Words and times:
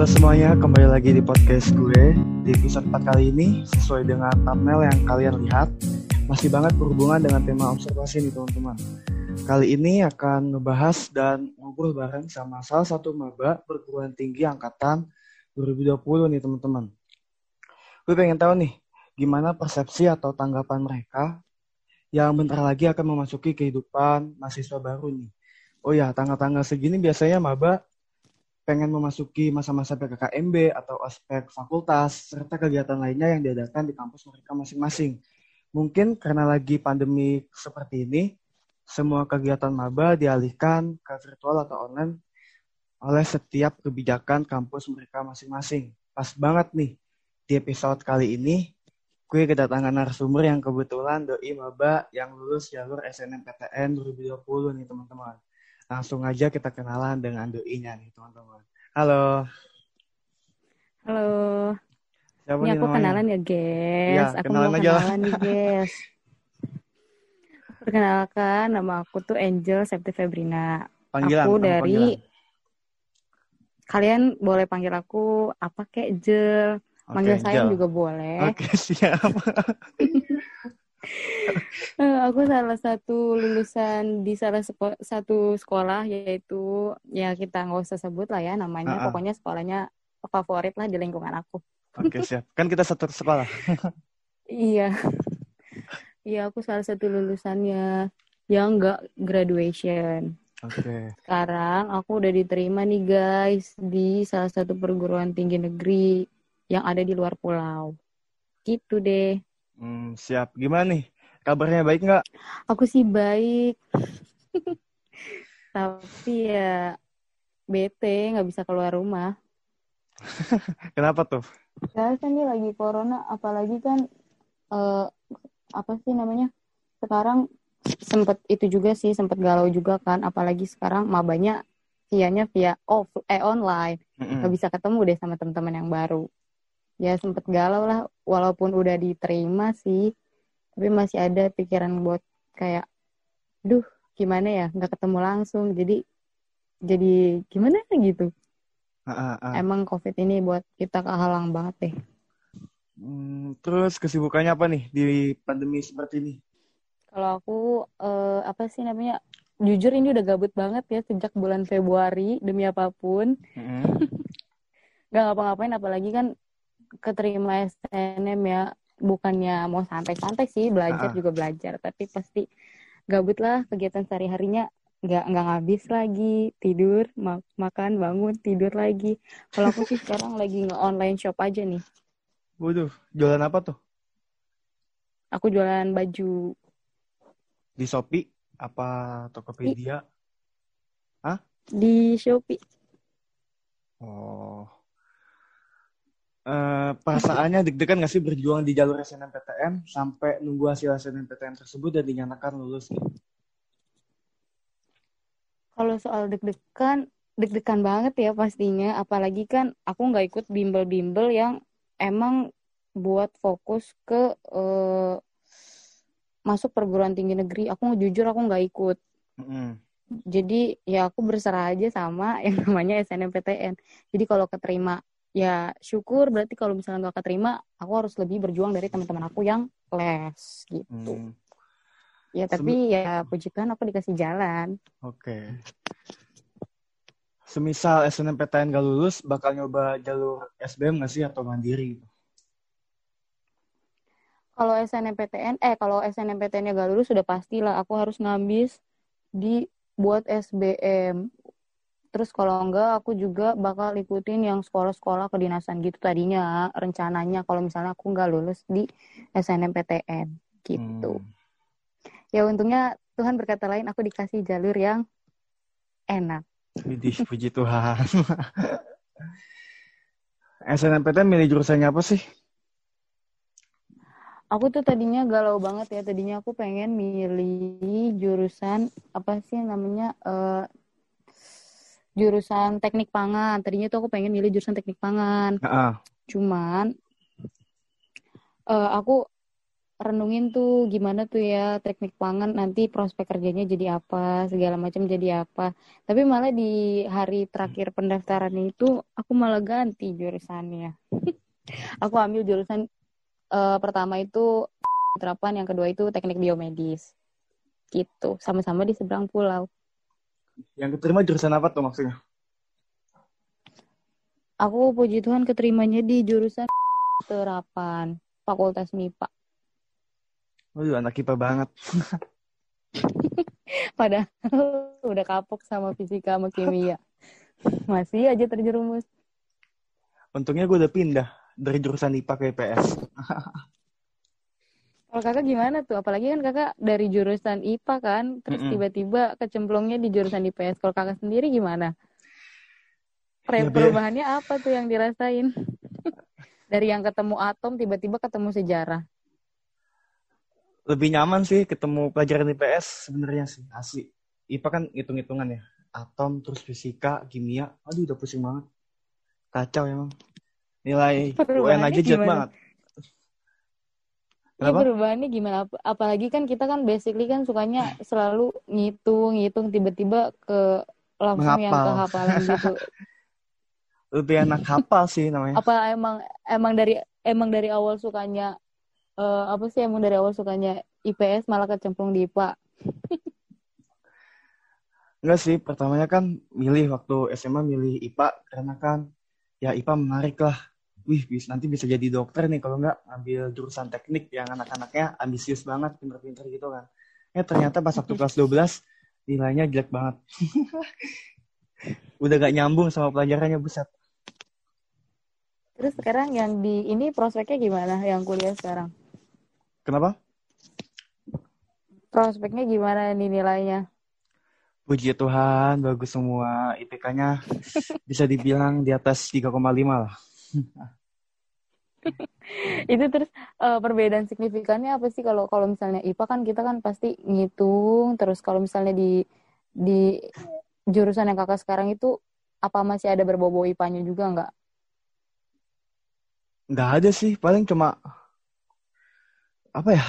Halo 0.00 0.16
semuanya, 0.16 0.56
kembali 0.56 0.96
lagi 0.96 1.12
di 1.12 1.20
podcast 1.20 1.76
gue. 1.76 2.16
Di 2.40 2.56
episode 2.56 2.88
4 2.88 3.04
kali 3.04 3.36
ini, 3.36 3.68
sesuai 3.68 4.08
dengan 4.08 4.32
thumbnail 4.48 4.88
yang 4.88 5.00
kalian 5.04 5.44
lihat 5.44 5.68
Masih 6.24 6.48
banget 6.48 6.72
berhubungan 6.80 7.20
dengan 7.20 7.44
tema 7.44 7.68
observasi 7.68 8.24
nih 8.24 8.32
teman-teman. 8.32 8.80
Kali 9.44 9.76
ini 9.76 10.00
akan 10.00 10.56
ngebahas 10.56 11.12
dan 11.12 11.52
ngobrol 11.60 11.92
bareng 11.92 12.32
sama 12.32 12.64
salah 12.64 12.88
satu 12.88 13.12
maba 13.12 13.60
perguruan 13.60 14.16
tinggi 14.16 14.48
angkatan 14.48 15.04
2020 15.52 16.00
nih 16.32 16.40
teman-teman. 16.40 16.88
Gue 18.08 18.14
pengen 18.16 18.40
tahu 18.40 18.56
nih, 18.56 18.72
gimana 19.20 19.52
persepsi 19.52 20.08
atau 20.08 20.32
tanggapan 20.32 20.80
mereka 20.80 21.44
yang 22.08 22.32
bentar 22.32 22.64
lagi 22.64 22.88
akan 22.88 23.04
memasuki 23.04 23.52
kehidupan 23.52 24.32
mahasiswa 24.40 24.80
baru 24.80 25.12
nih? 25.12 25.28
Oh 25.84 25.92
ya, 25.92 26.08
tanggal-tanggal 26.16 26.64
segini 26.64 26.96
biasanya 26.96 27.36
maba 27.36 27.84
pengen 28.64 28.92
memasuki 28.92 29.50
masa-masa 29.50 29.96
PKKMB 29.96 30.76
atau 30.76 31.00
aspek 31.02 31.48
fakultas 31.50 32.30
serta 32.30 32.60
kegiatan 32.60 32.96
lainnya 32.96 33.34
yang 33.34 33.42
diadakan 33.42 33.90
di 33.90 33.94
kampus 33.96 34.28
mereka 34.28 34.52
masing-masing. 34.54 35.18
Mungkin 35.70 36.18
karena 36.18 36.46
lagi 36.46 36.82
pandemi 36.82 37.46
seperti 37.54 38.06
ini, 38.06 38.34
semua 38.82 39.22
kegiatan 39.22 39.70
maba 39.70 40.18
dialihkan 40.18 40.98
ke 40.98 41.14
virtual 41.22 41.62
atau 41.62 41.86
online 41.86 42.18
oleh 43.00 43.24
setiap 43.24 43.80
kebijakan 43.80 44.44
kampus 44.44 44.90
mereka 44.90 45.22
masing-masing. 45.24 45.94
Pas 46.12 46.34
banget 46.36 46.68
nih, 46.76 46.90
di 47.48 47.52
episode 47.56 48.02
kali 48.02 48.36
ini, 48.36 48.70
gue 49.30 49.46
kedatangan 49.46 49.94
narasumber 49.94 50.42
yang 50.50 50.58
kebetulan 50.58 51.22
doi 51.22 51.54
maba 51.54 52.10
yang 52.10 52.34
lulus 52.34 52.74
jalur 52.74 52.98
SNMPTN 53.06 53.94
2020 53.94 54.76
nih 54.76 54.86
teman-teman. 54.90 55.38
Langsung 55.90 56.22
aja 56.22 56.46
kita 56.46 56.70
kenalan 56.70 57.18
dengan 57.18 57.50
doi-nya 57.50 57.98
nih 57.98 58.14
teman-teman. 58.14 58.62
Halo. 58.94 59.42
Halo. 61.02 61.30
Siapa 62.46 62.62
Ini 62.62 62.70
aku 62.78 62.86
namanya? 62.86 62.94
kenalan 62.94 63.24
ya, 63.26 63.38
guys. 63.42 64.14
Iya, 64.14 64.22
aku 64.38 64.46
kenalan 64.46 64.70
mau 64.70 64.78
aja 64.78 64.90
kenalan 64.94 65.18
nih, 65.18 65.34
guys. 65.42 65.92
Perkenalkan, 67.82 68.66
nama 68.70 68.94
aku 69.02 69.18
tuh 69.18 69.34
Angel 69.34 69.82
Septi 69.82 70.14
Febrina. 70.14 70.86
Panggilan. 71.10 71.42
aku 71.42 71.52
dari 71.58 71.82
panggilan. 71.82 72.28
kalian 73.90 74.22
boleh 74.38 74.70
panggil 74.70 74.94
aku 74.94 75.50
apa 75.58 75.82
kek 75.90 76.22
Jel. 76.22 76.78
Manggil 77.10 77.42
sayang 77.42 77.66
Jel. 77.66 77.74
juga 77.74 77.90
boleh. 77.90 78.46
Oke, 78.46 78.70
siap. 78.78 79.18
Eh, 82.00 82.18
aku 82.24 82.48
salah 82.48 82.78
satu 82.80 83.36
lulusan 83.36 84.24
di 84.24 84.32
salah 84.32 84.64
sepo- 84.64 84.96
satu 85.00 85.52
sekolah 85.60 86.08
yaitu 86.08 86.92
ya 87.12 87.36
kita 87.36 87.68
nggak 87.68 87.84
usah 87.84 88.00
sebut 88.00 88.28
lah 88.32 88.40
ya 88.40 88.56
namanya. 88.56 88.96
Ah. 88.96 89.02
Pokoknya 89.08 89.36
sekolahnya 89.36 89.92
favorit 90.28 90.72
lah 90.80 90.88
di 90.88 90.96
lingkungan 90.96 91.32
aku. 91.44 91.60
Oke, 92.00 92.24
siap. 92.24 92.48
Kan 92.56 92.72
kita 92.72 92.86
satu 92.86 93.10
sekolah. 93.10 93.44
Iya. 94.48 94.96
Iya, 96.24 96.52
aku 96.52 96.60
salah 96.60 96.84
satu 96.84 97.08
lulusannya 97.08 98.08
yang 98.48 98.80
nggak 98.80 99.14
graduation. 99.16 100.36
Oke. 100.60 101.16
Sekarang 101.24 101.88
aku 101.88 102.20
udah 102.20 102.32
diterima 102.32 102.84
nih 102.84 103.02
guys 103.04 103.72
di 103.80 104.24
salah 104.28 104.52
satu 104.52 104.76
perguruan 104.76 105.32
tinggi 105.32 105.56
negeri 105.56 106.28
yang 106.68 106.84
ada 106.84 107.00
di 107.00 107.16
luar 107.16 107.36
pulau. 107.40 107.96
Gitu 108.64 109.00
deh. 109.00 109.40
Hmm, 109.80 110.14
siap. 110.24 110.48
Gimana 110.62 110.84
nih? 110.92 111.02
Kabarnya 111.44 111.80
baik 111.88 112.00
nggak? 112.06 112.24
Aku 112.70 112.84
sih 112.92 113.04
baik. 113.04 113.74
Tapi 115.74 116.32
ya 116.50 116.94
bete 117.72 118.08
nggak 118.32 118.46
bisa 118.50 118.62
keluar 118.68 118.92
rumah. 118.98 119.28
Kenapa 120.96 121.22
tuh? 121.26 121.44
Karena 121.94 122.14
kan 122.20 122.30
ini 122.34 122.44
lagi 122.46 122.70
corona, 122.78 123.16
apalagi 123.26 123.76
kan 123.82 123.98
eh, 124.74 125.06
apa 125.80 125.92
sih 126.04 126.14
namanya? 126.14 126.48
Sekarang 127.02 127.38
sempet 128.10 128.38
itu 128.50 128.66
juga 128.80 128.92
sih, 128.94 129.12
sempet 129.18 129.38
galau 129.40 129.66
juga 129.70 129.98
kan, 130.02 130.22
apalagi 130.26 130.66
sekarang 130.68 131.08
mabanya 131.10 131.64
vianya 132.10 132.44
via 132.54 132.74
off 132.86 133.10
eh 133.30 133.42
online, 133.42 133.98
Mm-mm. 134.20 134.38
nggak 134.38 134.52
bisa 134.54 134.66
ketemu 134.74 134.98
deh 135.08 135.18
sama 135.20 135.34
teman-teman 135.40 135.74
yang 135.82 135.88
baru. 135.90 136.24
Ya 137.00 137.16
sempet 137.16 137.48
galau 137.48 137.88
lah, 137.88 138.04
walaupun 138.28 138.76
udah 138.76 139.00
diterima 139.00 139.72
sih, 139.72 140.12
tapi 140.76 140.92
masih 140.92 141.16
ada 141.16 141.48
pikiran 141.48 142.04
buat 142.04 142.20
kayak, 142.52 142.84
duh 143.64 143.84
gimana 144.12 144.48
ya, 144.52 144.66
nggak 144.68 144.92
ketemu 145.00 145.18
langsung, 145.24 145.72
jadi 145.72 146.04
jadi 146.84 147.40
gimana 147.48 147.80
gitu. 147.88 148.28
Ah, 149.08 149.36
ah, 149.36 149.36
ah. 149.40 149.52
Emang 149.56 149.88
COVID 149.88 150.12
ini 150.20 150.44
buat 150.44 150.60
kita 150.76 151.00
kehalang 151.00 151.56
banget 151.56 151.74
deh. 151.80 151.94
Hmm, 153.00 153.56
terus 153.64 153.96
kesibukannya 153.96 154.52
apa 154.52 154.68
nih 154.68 154.92
di 154.92 155.32
pandemi 155.40 155.80
seperti 155.80 156.20
ini? 156.20 156.34
Kalau 157.08 157.40
aku 157.40 157.58
eh, 157.96 158.40
apa 158.44 158.68
sih 158.68 158.84
namanya? 158.84 159.24
Jujur 159.60 159.92
ini 159.92 160.12
udah 160.12 160.24
gabut 160.24 160.52
banget 160.56 160.84
ya 160.88 161.00
sejak 161.04 161.32
bulan 161.36 161.64
Februari 161.64 162.40
demi 162.44 162.64
apa 162.68 162.92
pun. 162.92 163.40
Mm-mm. 163.56 163.84
Gak 165.12 165.22
ngapa-ngapain 165.26 165.72
apalagi 165.76 166.12
kan 166.12 166.36
keterima 166.98 167.62
SNM 167.62 168.42
ya. 168.44 168.62
Bukannya 169.00 169.64
mau 169.72 169.80
santai-santai 169.80 170.44
sih, 170.44 170.68
belajar 170.68 171.08
Ah. 171.08 171.14
juga 171.16 171.32
belajar, 171.32 171.80
tapi 171.80 172.04
pasti 172.04 172.44
gabut 173.08 173.40
lah 173.40 173.64
kegiatan 173.66 174.04
sehari-harinya 174.06 174.68
nggak 175.00 175.24
nggak 175.32 175.44
ngabis 175.48 175.82
lagi 175.88 176.52
tidur 176.60 177.08
ma- 177.16 177.40
makan 177.56 177.96
bangun 177.96 178.36
tidur 178.36 178.68
lagi 178.76 179.16
kalau 179.56 179.72
aku 179.72 179.88
sih 179.88 179.96
sekarang 179.96 180.36
lagi 180.36 180.68
nge-online 180.68 181.16
shop 181.16 181.40
aja 181.40 181.64
nih 181.64 181.80
Waduh, 182.60 182.92
jualan 183.16 183.40
apa 183.40 183.58
tuh? 183.64 183.76
aku 185.32 185.46
jualan 185.48 185.88
baju 185.96 186.52
Di 187.72 187.88
Shopee? 187.88 188.28
Apa 188.60 188.88
Tokopedia? 189.32 190.04
di 191.70 192.18
Shopee 192.20 192.60
Oh. 194.00 194.79
Eh, 196.50 196.92
perasaannya 197.06 197.62
deg-degan 197.62 198.02
nggak 198.02 198.10
sih 198.10 198.18
berjuang 198.18 198.66
di 198.66 198.74
jalur 198.74 198.98
SNMPTN 198.98 199.86
sampai 199.86 200.42
nunggu 200.42 200.74
hasil 200.74 200.98
SNMPTN 200.98 201.54
tersebut 201.62 201.94
dan 201.94 202.02
dinyatakan 202.02 202.58
lulus? 202.58 202.90
Kalau 205.78 205.94
soal 206.02 206.26
deg-degan, 206.26 207.06
deg-degan 207.38 207.86
banget 207.86 208.18
ya 208.18 208.34
pastinya. 208.34 208.98
Apalagi 208.98 209.46
kan 209.46 209.78
aku 209.86 210.10
nggak 210.10 210.26
ikut 210.26 210.44
bimbel-bimbel 210.50 211.30
yang 211.30 211.62
emang 212.02 212.50
buat 212.98 213.30
fokus 213.38 213.94
ke 214.02 214.34
eh, 214.34 215.14
masuk 216.42 216.74
perguruan 216.74 217.14
tinggi 217.14 217.38
negeri. 217.38 217.70
Aku 217.70 217.94
jujur 217.94 218.26
aku 218.26 218.50
nggak 218.50 218.64
ikut. 218.74 218.98
Mm-mm. 219.38 219.78
Jadi 220.26 220.82
ya 220.82 221.06
aku 221.06 221.22
berserah 221.22 221.70
aja 221.70 221.86
sama 221.94 222.38
yang 222.46 222.58
namanya 222.66 222.98
SNMPTN. 223.06 223.78
Jadi 224.10 224.24
kalau 224.26 224.50
keterima 224.50 224.98
ya 225.30 225.70
syukur. 225.78 226.28
Berarti 226.30 226.54
kalau 226.58 226.74
misalnya 226.74 227.08
nggak 227.08 227.22
keterima, 227.22 227.60
aku 227.78 227.92
harus 227.96 228.14
lebih 228.18 228.42
berjuang 228.48 228.74
dari 228.74 228.90
teman-teman 228.90 229.26
aku 229.26 229.40
yang 229.46 229.70
les 229.90 230.66
gitu. 230.70 231.14
Hmm, 231.18 231.34
Ya 232.30 232.46
tapi 232.46 232.94
ya 232.94 233.26
puji 233.26 233.50
Tuhan 233.50 233.74
aku 233.74 233.90
dikasih 233.90 234.14
jalan. 234.14 234.78
Oke. 235.02 235.50
Semisal 237.50 238.06
SNMPTN 238.06 238.70
gak 238.70 238.86
lulus, 238.86 239.26
bakal 239.26 239.58
nyoba 239.58 239.98
jalur 239.98 240.46
SBM 240.62 241.02
nggak 241.02 241.10
sih 241.10 241.26
atau 241.26 241.42
mandiri? 241.42 241.98
Kalau 244.54 244.78
SNMPTN, 244.78 245.58
eh 245.58 245.74
kalau 245.74 245.98
SNMPTN-nya 245.98 246.78
gak 246.78 246.94
lulus 246.94 247.10
sudah 247.10 247.26
pastilah 247.26 247.82
aku 247.82 247.98
harus 247.98 248.22
ngabis 248.22 248.78
di 249.34 249.66
buat 249.98 250.22
SBM. 250.30 251.26
Terus 252.10 252.34
kalau 252.34 252.58
enggak 252.66 252.98
aku 252.98 253.14
juga 253.14 253.54
bakal 253.54 253.94
ikutin 253.94 254.42
yang 254.42 254.60
sekolah-sekolah 254.66 255.30
kedinasan 255.30 255.78
gitu 255.78 255.94
tadinya 256.02 256.66
rencananya 256.74 257.46
kalau 257.46 257.62
misalnya 257.62 257.94
aku 257.94 258.10
nggak 258.10 258.28
lulus 258.34 258.66
di 258.66 258.90
SNMPTN 259.30 260.26
gitu. 260.66 261.22
Hmm. 261.22 261.30
Ya 262.34 262.46
untungnya 262.46 262.98
Tuhan 263.14 263.38
berkata 263.38 263.70
lain 263.70 263.86
aku 263.86 264.02
dikasih 264.02 264.42
jalur 264.42 264.74
yang 264.74 265.06
enak. 266.10 266.42
Widih, 266.82 267.22
puji 267.26 267.54
Tuhan. 267.54 268.02
SNMPTN 270.60 271.26
milih 271.30 271.46
jurusannya 271.56 271.88
apa 271.88 272.02
sih? 272.02 272.20
Aku 274.50 274.66
tuh 274.66 274.82
tadinya 274.82 275.22
galau 275.30 275.62
banget 275.62 275.94
ya. 275.94 276.02
Tadinya 276.02 276.42
aku 276.42 276.58
pengen 276.58 276.98
milih 276.98 278.18
jurusan 278.18 278.90
apa 279.14 279.38
sih 279.46 279.62
namanya 279.62 280.10
eh, 280.26 280.66
jurusan 282.20 282.78
teknik 282.84 283.08
pangan. 283.08 283.64
Tadinya 283.64 283.88
tuh 283.88 284.04
aku 284.04 284.08
pengen 284.12 284.30
milih 284.36 284.52
jurusan 284.52 284.76
teknik 284.76 285.00
pangan. 285.00 285.56
Ah, 285.64 285.98
Cuman 286.28 286.92
eh, 288.68 288.90
aku 288.92 289.24
renungin 290.00 290.48
tuh 290.48 290.88
gimana 290.88 291.28
tuh 291.28 291.44
ya 291.44 291.76
teknik 291.84 292.16
pangan 292.16 292.56
nanti 292.56 292.88
prospek 292.88 293.36
kerjanya 293.36 293.68
jadi 293.68 294.00
apa 294.00 294.48
segala 294.48 294.80
macam 294.80 295.04
jadi 295.04 295.44
apa. 295.44 295.76
Tapi 296.08 296.24
malah 296.24 296.48
di 296.48 297.04
hari 297.04 297.44
terakhir 297.44 297.92
pendaftaran 297.92 298.56
itu 298.56 299.04
aku 299.12 299.32
malah 299.36 299.60
ganti 299.60 300.16
jurusannya. 300.16 300.96
Aku 302.02 302.18
ambil 302.18 302.42
jurusan 302.42 302.90
uh, 303.54 303.78
pertama 303.78 304.18
itu 304.18 304.66
terapan 305.22 305.62
yang 305.62 305.68
kedua 305.70 305.86
itu 305.86 306.10
teknik 306.10 306.40
biomedis. 306.40 307.14
Gitu 307.94 308.40
sama-sama 308.42 308.82
di 308.82 308.96
seberang 308.96 309.30
pulau 309.30 309.70
yang 310.78 310.90
keterima 310.96 311.20
jurusan 311.26 311.52
apa 311.52 311.68
tuh 311.72 311.82
maksudnya 311.84 312.14
aku 314.60 314.92
puji 314.92 315.24
Tuhan 315.24 315.48
keterimanya 315.48 316.04
di 316.04 316.22
jurusan 316.24 316.68
terapan 317.28 318.16
Fakultas 318.44 318.90
MIPA 318.96 319.28
Waduh, 320.70 321.02
anak 321.02 321.18
IPA 321.18 321.34
banget. 321.34 321.68
Padahal 323.98 324.94
udah 325.02 325.24
kapok 325.26 325.66
sama 325.66 325.90
fisika 325.98 326.38
sama 326.38 326.46
kimia. 326.54 326.94
Masih 327.90 328.30
aja 328.30 328.46
terjerumus. 328.46 329.02
Untungnya 330.30 330.70
gue 330.70 330.78
udah 330.78 330.92
pindah 330.92 331.28
dari 331.58 331.82
jurusan 331.82 332.14
IPA 332.22 332.34
ke 332.38 332.44
IPS. 332.54 332.86
Kalau 335.10 335.22
kakak 335.26 335.42
gimana 335.42 335.82
tuh? 335.82 335.98
Apalagi 335.98 336.30
kan 336.30 336.40
kakak 336.40 336.70
dari 336.78 337.10
jurusan 337.10 337.66
IPA 337.66 337.94
kan, 337.98 338.24
terus 338.46 338.62
mm 338.62 338.66
-mm. 338.66 338.72
tiba-tiba 338.72 339.22
kecemplungnya 339.42 339.98
di 339.98 340.08
jurusan 340.14 340.46
IPS. 340.46 340.78
Kalau 340.78 340.94
kakak 340.94 341.18
sendiri 341.18 341.50
gimana? 341.50 341.98
Ya, 343.50 343.66
perubahannya 343.66 344.22
apa 344.22 344.62
tuh 344.62 344.70
yang 344.70 344.86
dirasain? 344.86 345.50
dari 346.70 346.86
yang 346.94 347.02
ketemu 347.02 347.34
atom 347.42 347.74
tiba-tiba 347.74 348.16
ketemu 348.22 348.54
sejarah 348.54 349.02
lebih 350.86 351.10
nyaman 351.10 351.42
sih 351.42 351.66
ketemu 351.66 352.14
pelajaran 352.14 352.54
IPS 352.54 353.10
sebenarnya 353.10 353.44
sih 353.50 353.66
asli 353.74 354.06
IPA 354.46 354.68
kan 354.70 354.82
hitung-hitungan 354.94 355.58
ya 355.58 355.60
atom 355.90 356.38
terus 356.38 356.62
fisika 356.62 357.26
kimia 357.26 357.74
aduh 357.82 358.06
udah 358.06 358.16
pusing 358.16 358.46
banget 358.46 358.64
kacau 359.50 359.84
emang 359.90 360.10
nilai 360.86 361.34
UN 361.34 361.82
aja 361.82 362.00
jet 362.00 362.22
banget 362.22 362.54
Iya 364.60 364.76
perubahannya 364.76 365.28
gimana? 365.32 365.64
Apalagi 365.80 366.28
kan 366.28 366.44
kita 366.44 366.68
kan 366.68 366.84
basically 366.84 367.24
kan 367.24 367.48
sukanya 367.48 367.96
selalu 368.04 368.52
ngitung, 368.68 369.40
ngitung 369.40 369.72
tiba-tiba 369.72 370.36
ke 370.44 370.84
langsung 371.16 371.56
Menghapal. 371.56 371.64
yang 371.64 371.80
kehafalan 371.88 372.40
gitu. 372.44 372.72
Lebih 374.20 374.36
enak 374.44 374.62
hafal 374.68 375.04
sih 375.08 375.32
namanya. 375.32 375.56
Apa 375.56 375.94
emang 375.96 376.20
emang 376.44 376.72
dari 376.76 377.00
emang 377.24 377.48
dari 377.48 377.72
awal 377.72 377.96
sukanya 377.96 378.58
uh, 379.16 379.54
apa 379.54 379.70
sih 379.72 379.80
emang 379.80 380.02
dari 380.02 380.18
awal 380.18 380.36
sukanya 380.36 380.82
IPS 381.06 381.48
malah 381.48 381.70
kecemplung 381.70 382.12
di 382.12 382.28
IPA? 382.28 382.58
Enggak 385.20 385.40
sih, 385.40 385.56
pertamanya 385.60 386.08
kan 386.08 386.40
milih 386.52 386.96
waktu 386.96 387.36
SMA 387.36 387.60
milih 387.64 388.00
IPA 388.00 388.28
karena 388.48 388.74
kan 388.80 388.98
ya 389.60 389.76
IPA 389.76 389.94
menarik 389.96 390.36
lah. 390.40 390.56
Wih, 391.08 391.24
bisa, 391.24 391.52
nanti 391.52 391.66
bisa 391.66 391.88
jadi 391.88 392.06
dokter 392.12 392.50
nih 392.50 392.60
kalau 392.60 392.76
nggak 392.76 393.08
ambil 393.08 393.48
jurusan 393.54 393.88
teknik 393.88 394.28
yang 394.32 394.48
anak-anaknya 394.48 395.16
ambisius 395.16 395.64
banget, 395.64 395.96
pinter-pinter 395.96 396.44
gitu 396.48 396.68
kan. 396.68 396.84
Eh 397.32 397.44
ternyata 397.46 397.80
pas 397.80 397.94
waktu 397.94 398.12
kelas 398.18 398.34
12 398.36 398.82
nilainya 399.30 399.64
jelek 399.70 399.88
banget. 399.88 400.16
Udah 402.22 402.36
gak 402.36 402.52
nyambung 402.52 402.92
sama 402.92 403.08
pelajarannya, 403.08 403.56
buset. 403.56 403.88
Terus 405.80 405.96
sekarang 405.96 406.36
yang 406.36 406.60
di 406.60 406.92
ini 406.92 407.08
prospeknya 407.08 407.56
gimana 407.56 407.96
yang 408.04 408.20
kuliah 408.20 408.52
sekarang? 408.52 408.92
Kenapa? 409.80 410.12
Prospeknya 412.12 412.68
gimana 412.68 413.16
nih 413.16 413.32
nilainya? 413.32 413.88
Puji 414.84 415.16
Tuhan, 415.16 415.80
bagus 415.80 416.12
semua. 416.12 416.76
IPK-nya 416.76 417.40
bisa 418.10 418.28
dibilang 418.28 418.84
di 418.84 418.92
atas 418.92 419.32
3,5 419.32 419.56
lah. 419.88 420.12
itu 422.92 423.04
terus 423.12 423.30
uh, 423.60 423.78
perbedaan 423.78 424.26
signifikannya 424.26 424.96
apa 424.96 425.12
sih? 425.12 425.22
Kalau 425.22 425.46
kalau 425.46 425.70
misalnya 425.70 426.00
IPA 426.02 426.24
kan 426.26 426.40
kita 426.42 426.60
kan 426.64 426.76
pasti 426.80 427.14
ngitung 427.22 428.16
terus 428.16 428.40
kalau 428.40 428.62
misalnya 428.62 428.96
di 428.96 429.22
di 429.70 430.18
jurusan 430.88 431.30
yang 431.30 431.38
kakak 431.38 431.62
sekarang 431.62 431.92
itu 431.92 432.18
apa 432.60 432.84
masih 432.84 433.12
ada 433.12 433.24
berbau-bau 433.24 433.68
IPA-nya 433.68 434.02
juga 434.04 434.24
nggak? 434.32 434.50
Nggak 436.70 436.90
ada 437.02 437.10
sih, 437.10 437.34
paling 437.34 437.66
cuma 437.66 437.98
apa 439.70 439.94
ya 439.94 440.06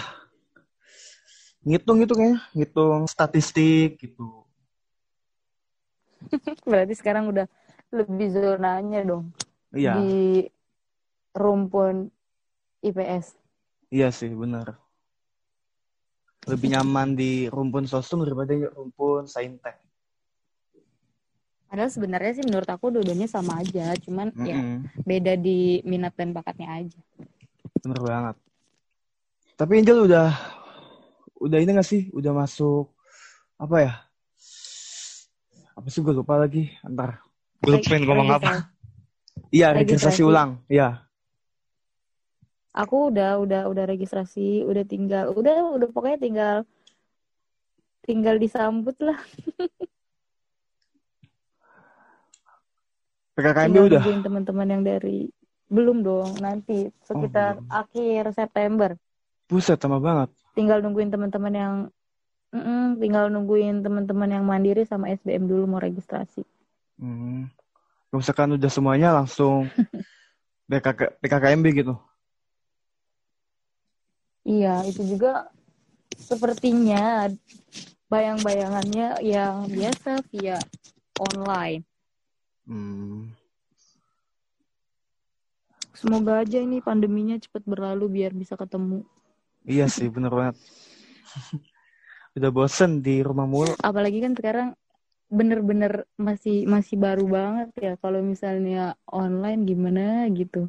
ngitung 1.61 2.01
gitu 2.01 2.17
kayaknya 2.17 2.41
ngitung 2.57 3.05
statistik 3.05 4.01
gitu. 4.01 4.41
Berarti 6.69 6.93
sekarang 6.97 7.29
udah 7.29 7.45
lebih 7.93 8.33
zonanya 8.33 9.05
dong 9.05 9.29
iya. 9.75 9.99
di 9.99 10.45
rumpun 11.35 12.07
IPS 12.83 13.35
iya 13.91 14.11
sih 14.11 14.31
benar 14.31 14.75
lebih 16.49 16.73
nyaman 16.73 17.13
di 17.13 17.45
rumpun 17.47 17.85
sosum 17.85 18.25
daripada 18.25 18.55
di 18.55 18.65
rumpun 18.65 19.29
saintek 19.29 19.77
Padahal 21.71 21.87
sebenarnya 21.87 22.35
sih 22.35 22.43
menurut 22.43 22.67
aku 22.67 22.91
dua-duanya 22.91 23.31
sama 23.31 23.63
aja, 23.63 23.95
cuman 24.03 24.35
mm 24.35 24.43
-hmm. 24.43 24.43
ya 24.51 24.59
beda 25.07 25.39
di 25.39 25.79
minat 25.87 26.11
dan 26.19 26.35
bakatnya 26.35 26.67
aja. 26.67 26.99
Bener 27.79 27.95
banget. 28.03 28.35
Tapi 29.55 29.79
Angel 29.79 30.03
udah 30.03 30.35
udah 31.39 31.57
ini 31.63 31.71
gak 31.71 31.87
sih? 31.87 32.11
Udah 32.11 32.35
masuk 32.35 32.91
apa 33.55 33.77
ya? 33.87 33.93
Apa 35.71 35.87
sih 35.87 36.03
gue 36.03 36.11
lupa 36.11 36.35
lagi. 36.43 36.75
Antar 36.83 37.23
gue 37.63 37.71
lupa 37.79 37.95
ngomong 38.03 38.29
apa. 38.35 38.67
Iya, 39.51 39.75
registrasi 39.75 40.23
ulang. 40.23 40.63
Iya. 40.71 41.03
Aku 42.71 43.11
udah 43.11 43.35
udah 43.43 43.67
udah 43.67 43.83
registrasi, 43.83 44.63
udah 44.63 44.87
tinggal, 44.87 45.35
udah 45.35 45.75
udah 45.75 45.87
pokoknya 45.91 46.19
tinggal 46.23 46.55
tinggal 48.07 48.39
disambut 48.39 48.95
lah. 49.03 49.19
PKKMB 53.35 53.77
udah. 53.91 54.03
teman-teman 54.23 54.67
yang 54.67 54.83
dari 54.87 55.27
belum 55.71 56.03
dong, 56.03 56.35
nanti 56.43 56.91
sekitar 57.07 57.63
oh, 57.63 57.67
akhir 57.71 58.35
September. 58.35 58.95
Buset, 59.47 59.79
sama 59.79 60.03
banget. 60.03 60.31
Tinggal 60.51 60.83
nungguin 60.83 61.11
teman-teman 61.11 61.53
yang 61.55 61.73
mm 62.51 62.59
-mm, 62.59 62.83
tinggal 62.99 63.31
nungguin 63.31 63.79
teman-teman 63.79 64.29
yang 64.31 64.43
mandiri 64.43 64.83
sama 64.83 65.11
SBM 65.15 65.47
dulu 65.47 65.63
mau 65.71 65.79
registrasi. 65.79 66.43
Hmm. 66.99 67.47
Kalau 68.11 68.19
misalkan 68.19 68.51
udah 68.59 68.67
semuanya 68.67 69.15
langsung 69.15 69.71
PKK, 70.67 71.15
PKKMB 71.23 71.65
gitu. 71.71 71.95
Iya, 74.43 74.83
itu 74.83 75.15
juga 75.15 75.47
sepertinya 76.19 77.31
bayang-bayangannya 78.11 79.23
yang 79.23 79.63
biasa 79.71 80.27
via 80.27 80.59
online. 81.23 81.87
Hmm. 82.67 83.31
Semoga 85.95 86.43
aja 86.43 86.59
ini 86.59 86.83
pandeminya 86.83 87.39
cepat 87.39 87.63
berlalu 87.63 88.19
biar 88.19 88.35
bisa 88.35 88.59
ketemu. 88.59 89.07
Iya 89.63 89.87
sih, 89.87 90.11
bener 90.11 90.35
banget. 90.35 90.59
Udah 92.35 92.51
bosen 92.51 92.99
di 92.99 93.23
rumah 93.23 93.47
mulu. 93.47 93.71
Apalagi 93.79 94.19
kan 94.19 94.35
sekarang 94.35 94.75
bener-bener 95.31 96.03
masih 96.19 96.67
masih 96.67 96.99
baru 96.99 97.25
banget 97.25 97.69
ya. 97.79 97.93
Kalau 98.03 98.19
misalnya 98.19 98.99
online 99.07 99.63
gimana 99.63 100.27
gitu. 100.35 100.67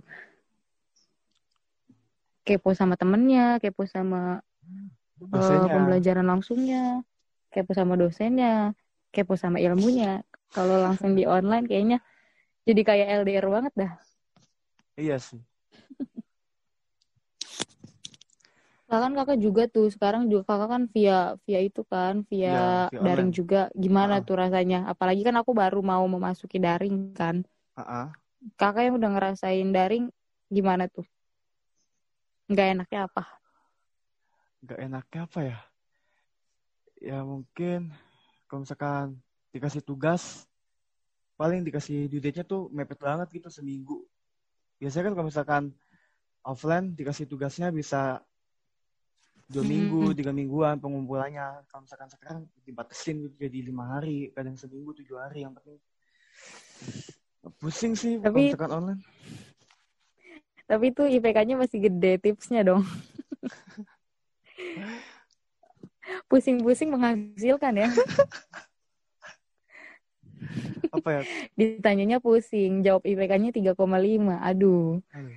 Kepo 2.47 2.75
sama 2.75 2.95
temennya 2.95 3.59
kepo 3.63 3.87
sama 3.87 4.43
uh, 5.31 5.67
pembelajaran 5.71 6.27
langsungnya 6.27 7.03
kepo 7.51 7.75
sama 7.75 7.99
dosennya 7.99 8.75
kepo 9.11 9.35
sama 9.35 9.59
ilmunya. 9.59 10.23
Kalau 10.55 10.79
langsung 10.79 11.19
di 11.19 11.27
online 11.27 11.67
kayaknya 11.67 11.99
jadi 12.63 12.81
kayak 12.87 13.07
LDR 13.27 13.47
banget 13.51 13.73
dah. 13.75 13.93
Iya 14.95 15.19
sih 15.19 15.43
kan 18.99 19.13
kakak 19.17 19.39
juga 19.41 19.65
tuh 19.71 19.89
sekarang 19.89 20.29
juga 20.29 20.45
kakak 20.45 20.69
kan 20.69 20.83
via 20.93 21.39
via 21.49 21.61
itu 21.65 21.81
kan 21.89 22.27
via, 22.29 22.53
ya, 22.53 22.67
via 22.93 23.01
daring 23.01 23.33
online. 23.33 23.39
juga. 23.41 23.61
Gimana 23.73 24.21
uh. 24.21 24.25
tuh 24.25 24.37
rasanya? 24.37 24.85
Apalagi 24.91 25.23
kan 25.25 25.37
aku 25.41 25.57
baru 25.57 25.81
mau 25.81 26.05
memasuki 26.05 26.61
daring 26.61 27.17
kan. 27.17 27.41
Uh 27.73 27.81
-uh. 27.81 28.07
kakak 28.59 28.91
yang 28.91 29.01
udah 29.01 29.11
ngerasain 29.17 29.69
daring 29.73 30.13
gimana 30.53 30.91
tuh? 30.91 31.07
Nggak 32.53 32.67
enaknya 32.77 33.01
apa? 33.09 33.23
Nggak 34.67 34.79
enaknya 34.85 35.21
apa 35.25 35.41
ya? 35.41 35.59
Ya 37.01 37.19
mungkin 37.25 37.95
kalau 38.45 38.69
misalkan 38.69 39.17
dikasih 39.57 39.81
tugas 39.81 40.45
paling 41.41 41.65
dikasih 41.65 42.07
due 42.07 42.21
date-nya 42.21 42.45
tuh 42.45 42.69
mepet 42.71 43.01
banget 43.01 43.31
gitu 43.33 43.49
seminggu. 43.49 44.05
Biasanya 44.77 45.11
kan 45.11 45.15
kalau 45.17 45.27
misalkan 45.33 45.65
offline 46.43 46.95
dikasih 46.95 47.27
tugasnya 47.27 47.71
bisa 47.71 48.23
dua 49.51 49.65
minggu 49.65 50.15
tiga 50.15 50.31
mingguan 50.31 50.79
pengumpulannya 50.79 51.67
kalau 51.69 51.83
misalkan 51.85 52.09
sekarang 52.09 52.39
dibatasin 52.63 53.27
gitu 53.27 53.35
jadi 53.37 53.59
lima 53.69 53.99
hari 53.99 54.31
kadang 54.33 54.57
seminggu 54.57 54.95
tujuh 54.97 55.19
hari 55.19 55.45
yang 55.45 55.53
penting 55.57 55.77
pusing 57.59 57.93
sih 57.95 58.19
Tapi- 58.19 58.25
kalau 58.25 58.43
misalkan 58.55 58.73
online 58.73 59.01
Tapi 60.63 60.89
itu 60.89 61.05
IPK-nya 61.05 61.61
masih 61.61 61.85
gede 61.85 62.17
tipsnya 62.17 62.65
dong. 62.65 62.81
Pusing-pusing 66.33 66.89
menghasilkan 66.89 67.77
ya. 67.77 67.93
apa 70.97 71.09
ya 71.13 71.21
Ditanyanya 71.61 72.25
pusing, 72.25 72.81
jawab 72.81 73.05
IPK-nya 73.05 73.53
3,5. 73.53 74.41
Aduh, 74.41 75.05
Aduh. 75.13 75.37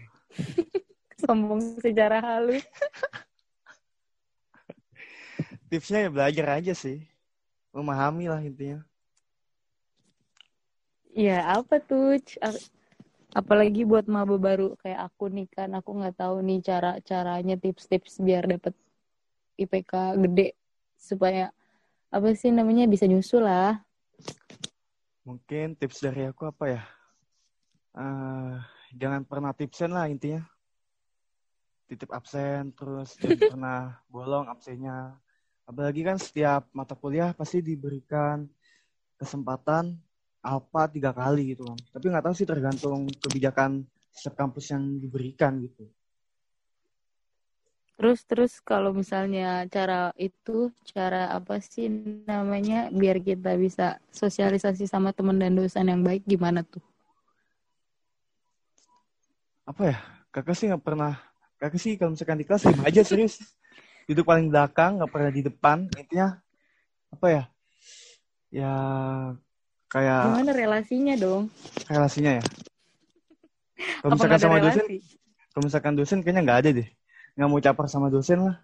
sombong 1.25 1.59
secara 1.83 2.23
halus. 2.23 2.63
Tipsnya 5.75 6.07
ya 6.07 6.09
belajar 6.09 6.47
aja 6.63 6.71
sih. 6.71 7.03
Memahami 7.75 8.31
lah 8.31 8.39
intinya. 8.39 8.79
Iya, 11.11 11.43
apa 11.59 11.83
tuh? 11.83 12.15
Apalagi 13.35 13.83
buat 13.83 14.07
maba 14.07 14.39
baru 14.39 14.79
kayak 14.79 15.11
aku 15.11 15.27
nih 15.27 15.51
kan, 15.51 15.75
aku 15.75 15.91
nggak 15.91 16.15
tahu 16.15 16.39
nih 16.39 16.63
cara 16.63 17.03
caranya 17.03 17.59
tips-tips 17.59 18.23
biar 18.23 18.47
dapet 18.47 18.71
IPK 19.59 20.15
gede 20.23 20.55
supaya 20.95 21.51
apa 22.07 22.31
sih 22.31 22.55
namanya 22.55 22.87
bisa 22.87 23.03
nyusul 23.03 23.43
lah. 23.43 23.83
mungkin 25.27 25.73
tips 25.75 26.05
dari 26.05 26.31
aku 26.31 26.47
apa 26.47 26.79
ya? 26.79 26.83
Eh, 27.97 28.55
jangan 28.95 29.27
pernah 29.27 29.51
tipsen 29.51 29.91
lah 29.91 30.07
intinya. 30.07 30.47
Titip 31.91 32.13
absen 32.15 32.71
terus 32.71 33.19
jangan 33.19 33.41
pernah 33.51 33.79
bolong 34.07 34.47
absennya 34.47 35.17
apalagi 35.65 36.01
kan 36.05 36.17
setiap 36.21 36.69
mata 36.71 36.93
kuliah 36.93 37.33
pasti 37.33 37.61
diberikan 37.61 38.45
kesempatan 39.17 39.97
alpha 40.45 40.85
tiga 40.89 41.09
kali 41.09 41.57
gitu 41.57 41.65
kan 41.65 41.79
tapi 41.89 42.05
nggak 42.13 42.25
tahu 42.25 42.35
sih 42.37 42.47
tergantung 42.47 43.09
kebijakan 43.21 43.81
setiap 44.15 44.47
kampus 44.47 44.71
yang 44.71 44.83
diberikan 45.01 45.59
gitu. 45.59 45.83
Terus 47.95 48.19
terus 48.27 48.53
kalau 48.59 48.91
misalnya 48.91 49.63
cara 49.71 50.11
itu 50.19 50.67
cara 50.83 51.31
apa 51.31 51.63
sih 51.63 51.87
namanya 52.27 52.91
biar 52.91 53.23
kita 53.23 53.55
bisa 53.55 54.03
sosialisasi 54.11 54.83
sama 54.83 55.15
teman 55.15 55.39
dan 55.39 55.55
dosen 55.55 55.87
yang 55.87 56.03
baik 56.03 56.27
gimana 56.27 56.59
tuh? 56.63 56.83
apa 59.65 59.81
ya? 59.91 59.97
Kakak 60.29 60.55
sih 60.59 60.67
nggak 60.67 60.83
pernah 60.83 61.15
kakak 61.55 61.79
sih 61.79 61.95
kalau 61.95 62.11
misalkan 62.13 62.37
di 62.37 62.45
kelas 62.45 62.67
aja 62.67 63.01
serius 63.07 63.39
duduk 64.05 64.25
paling 64.25 64.47
belakang 64.47 64.97
nggak 64.97 65.11
pernah 65.11 65.31
di 65.33 65.41
depan 65.41 65.89
intinya 65.97 66.37
apa 67.09 67.27
ya 67.27 67.43
ya 68.53 68.73
kayak 69.89 70.21
Gimana 70.29 70.51
relasinya 70.53 71.15
dong? 71.17 71.49
relasinya 71.85 72.31
ya 72.39 72.43
kalau 74.01 74.11
misalkan 74.15 74.39
sama 74.39 74.57
dosen 74.61 74.83
relasi? 74.85 74.97
kalau 75.51 75.63
misalkan 75.65 75.93
dosen 75.95 76.17
kayaknya 76.21 76.41
nggak 76.45 76.59
ada 76.61 76.69
deh 76.71 76.87
nggak 77.35 77.49
mau 77.49 77.59
caper 77.59 77.85
sama 77.89 78.07
dosen 78.09 78.39
lah 78.45 78.57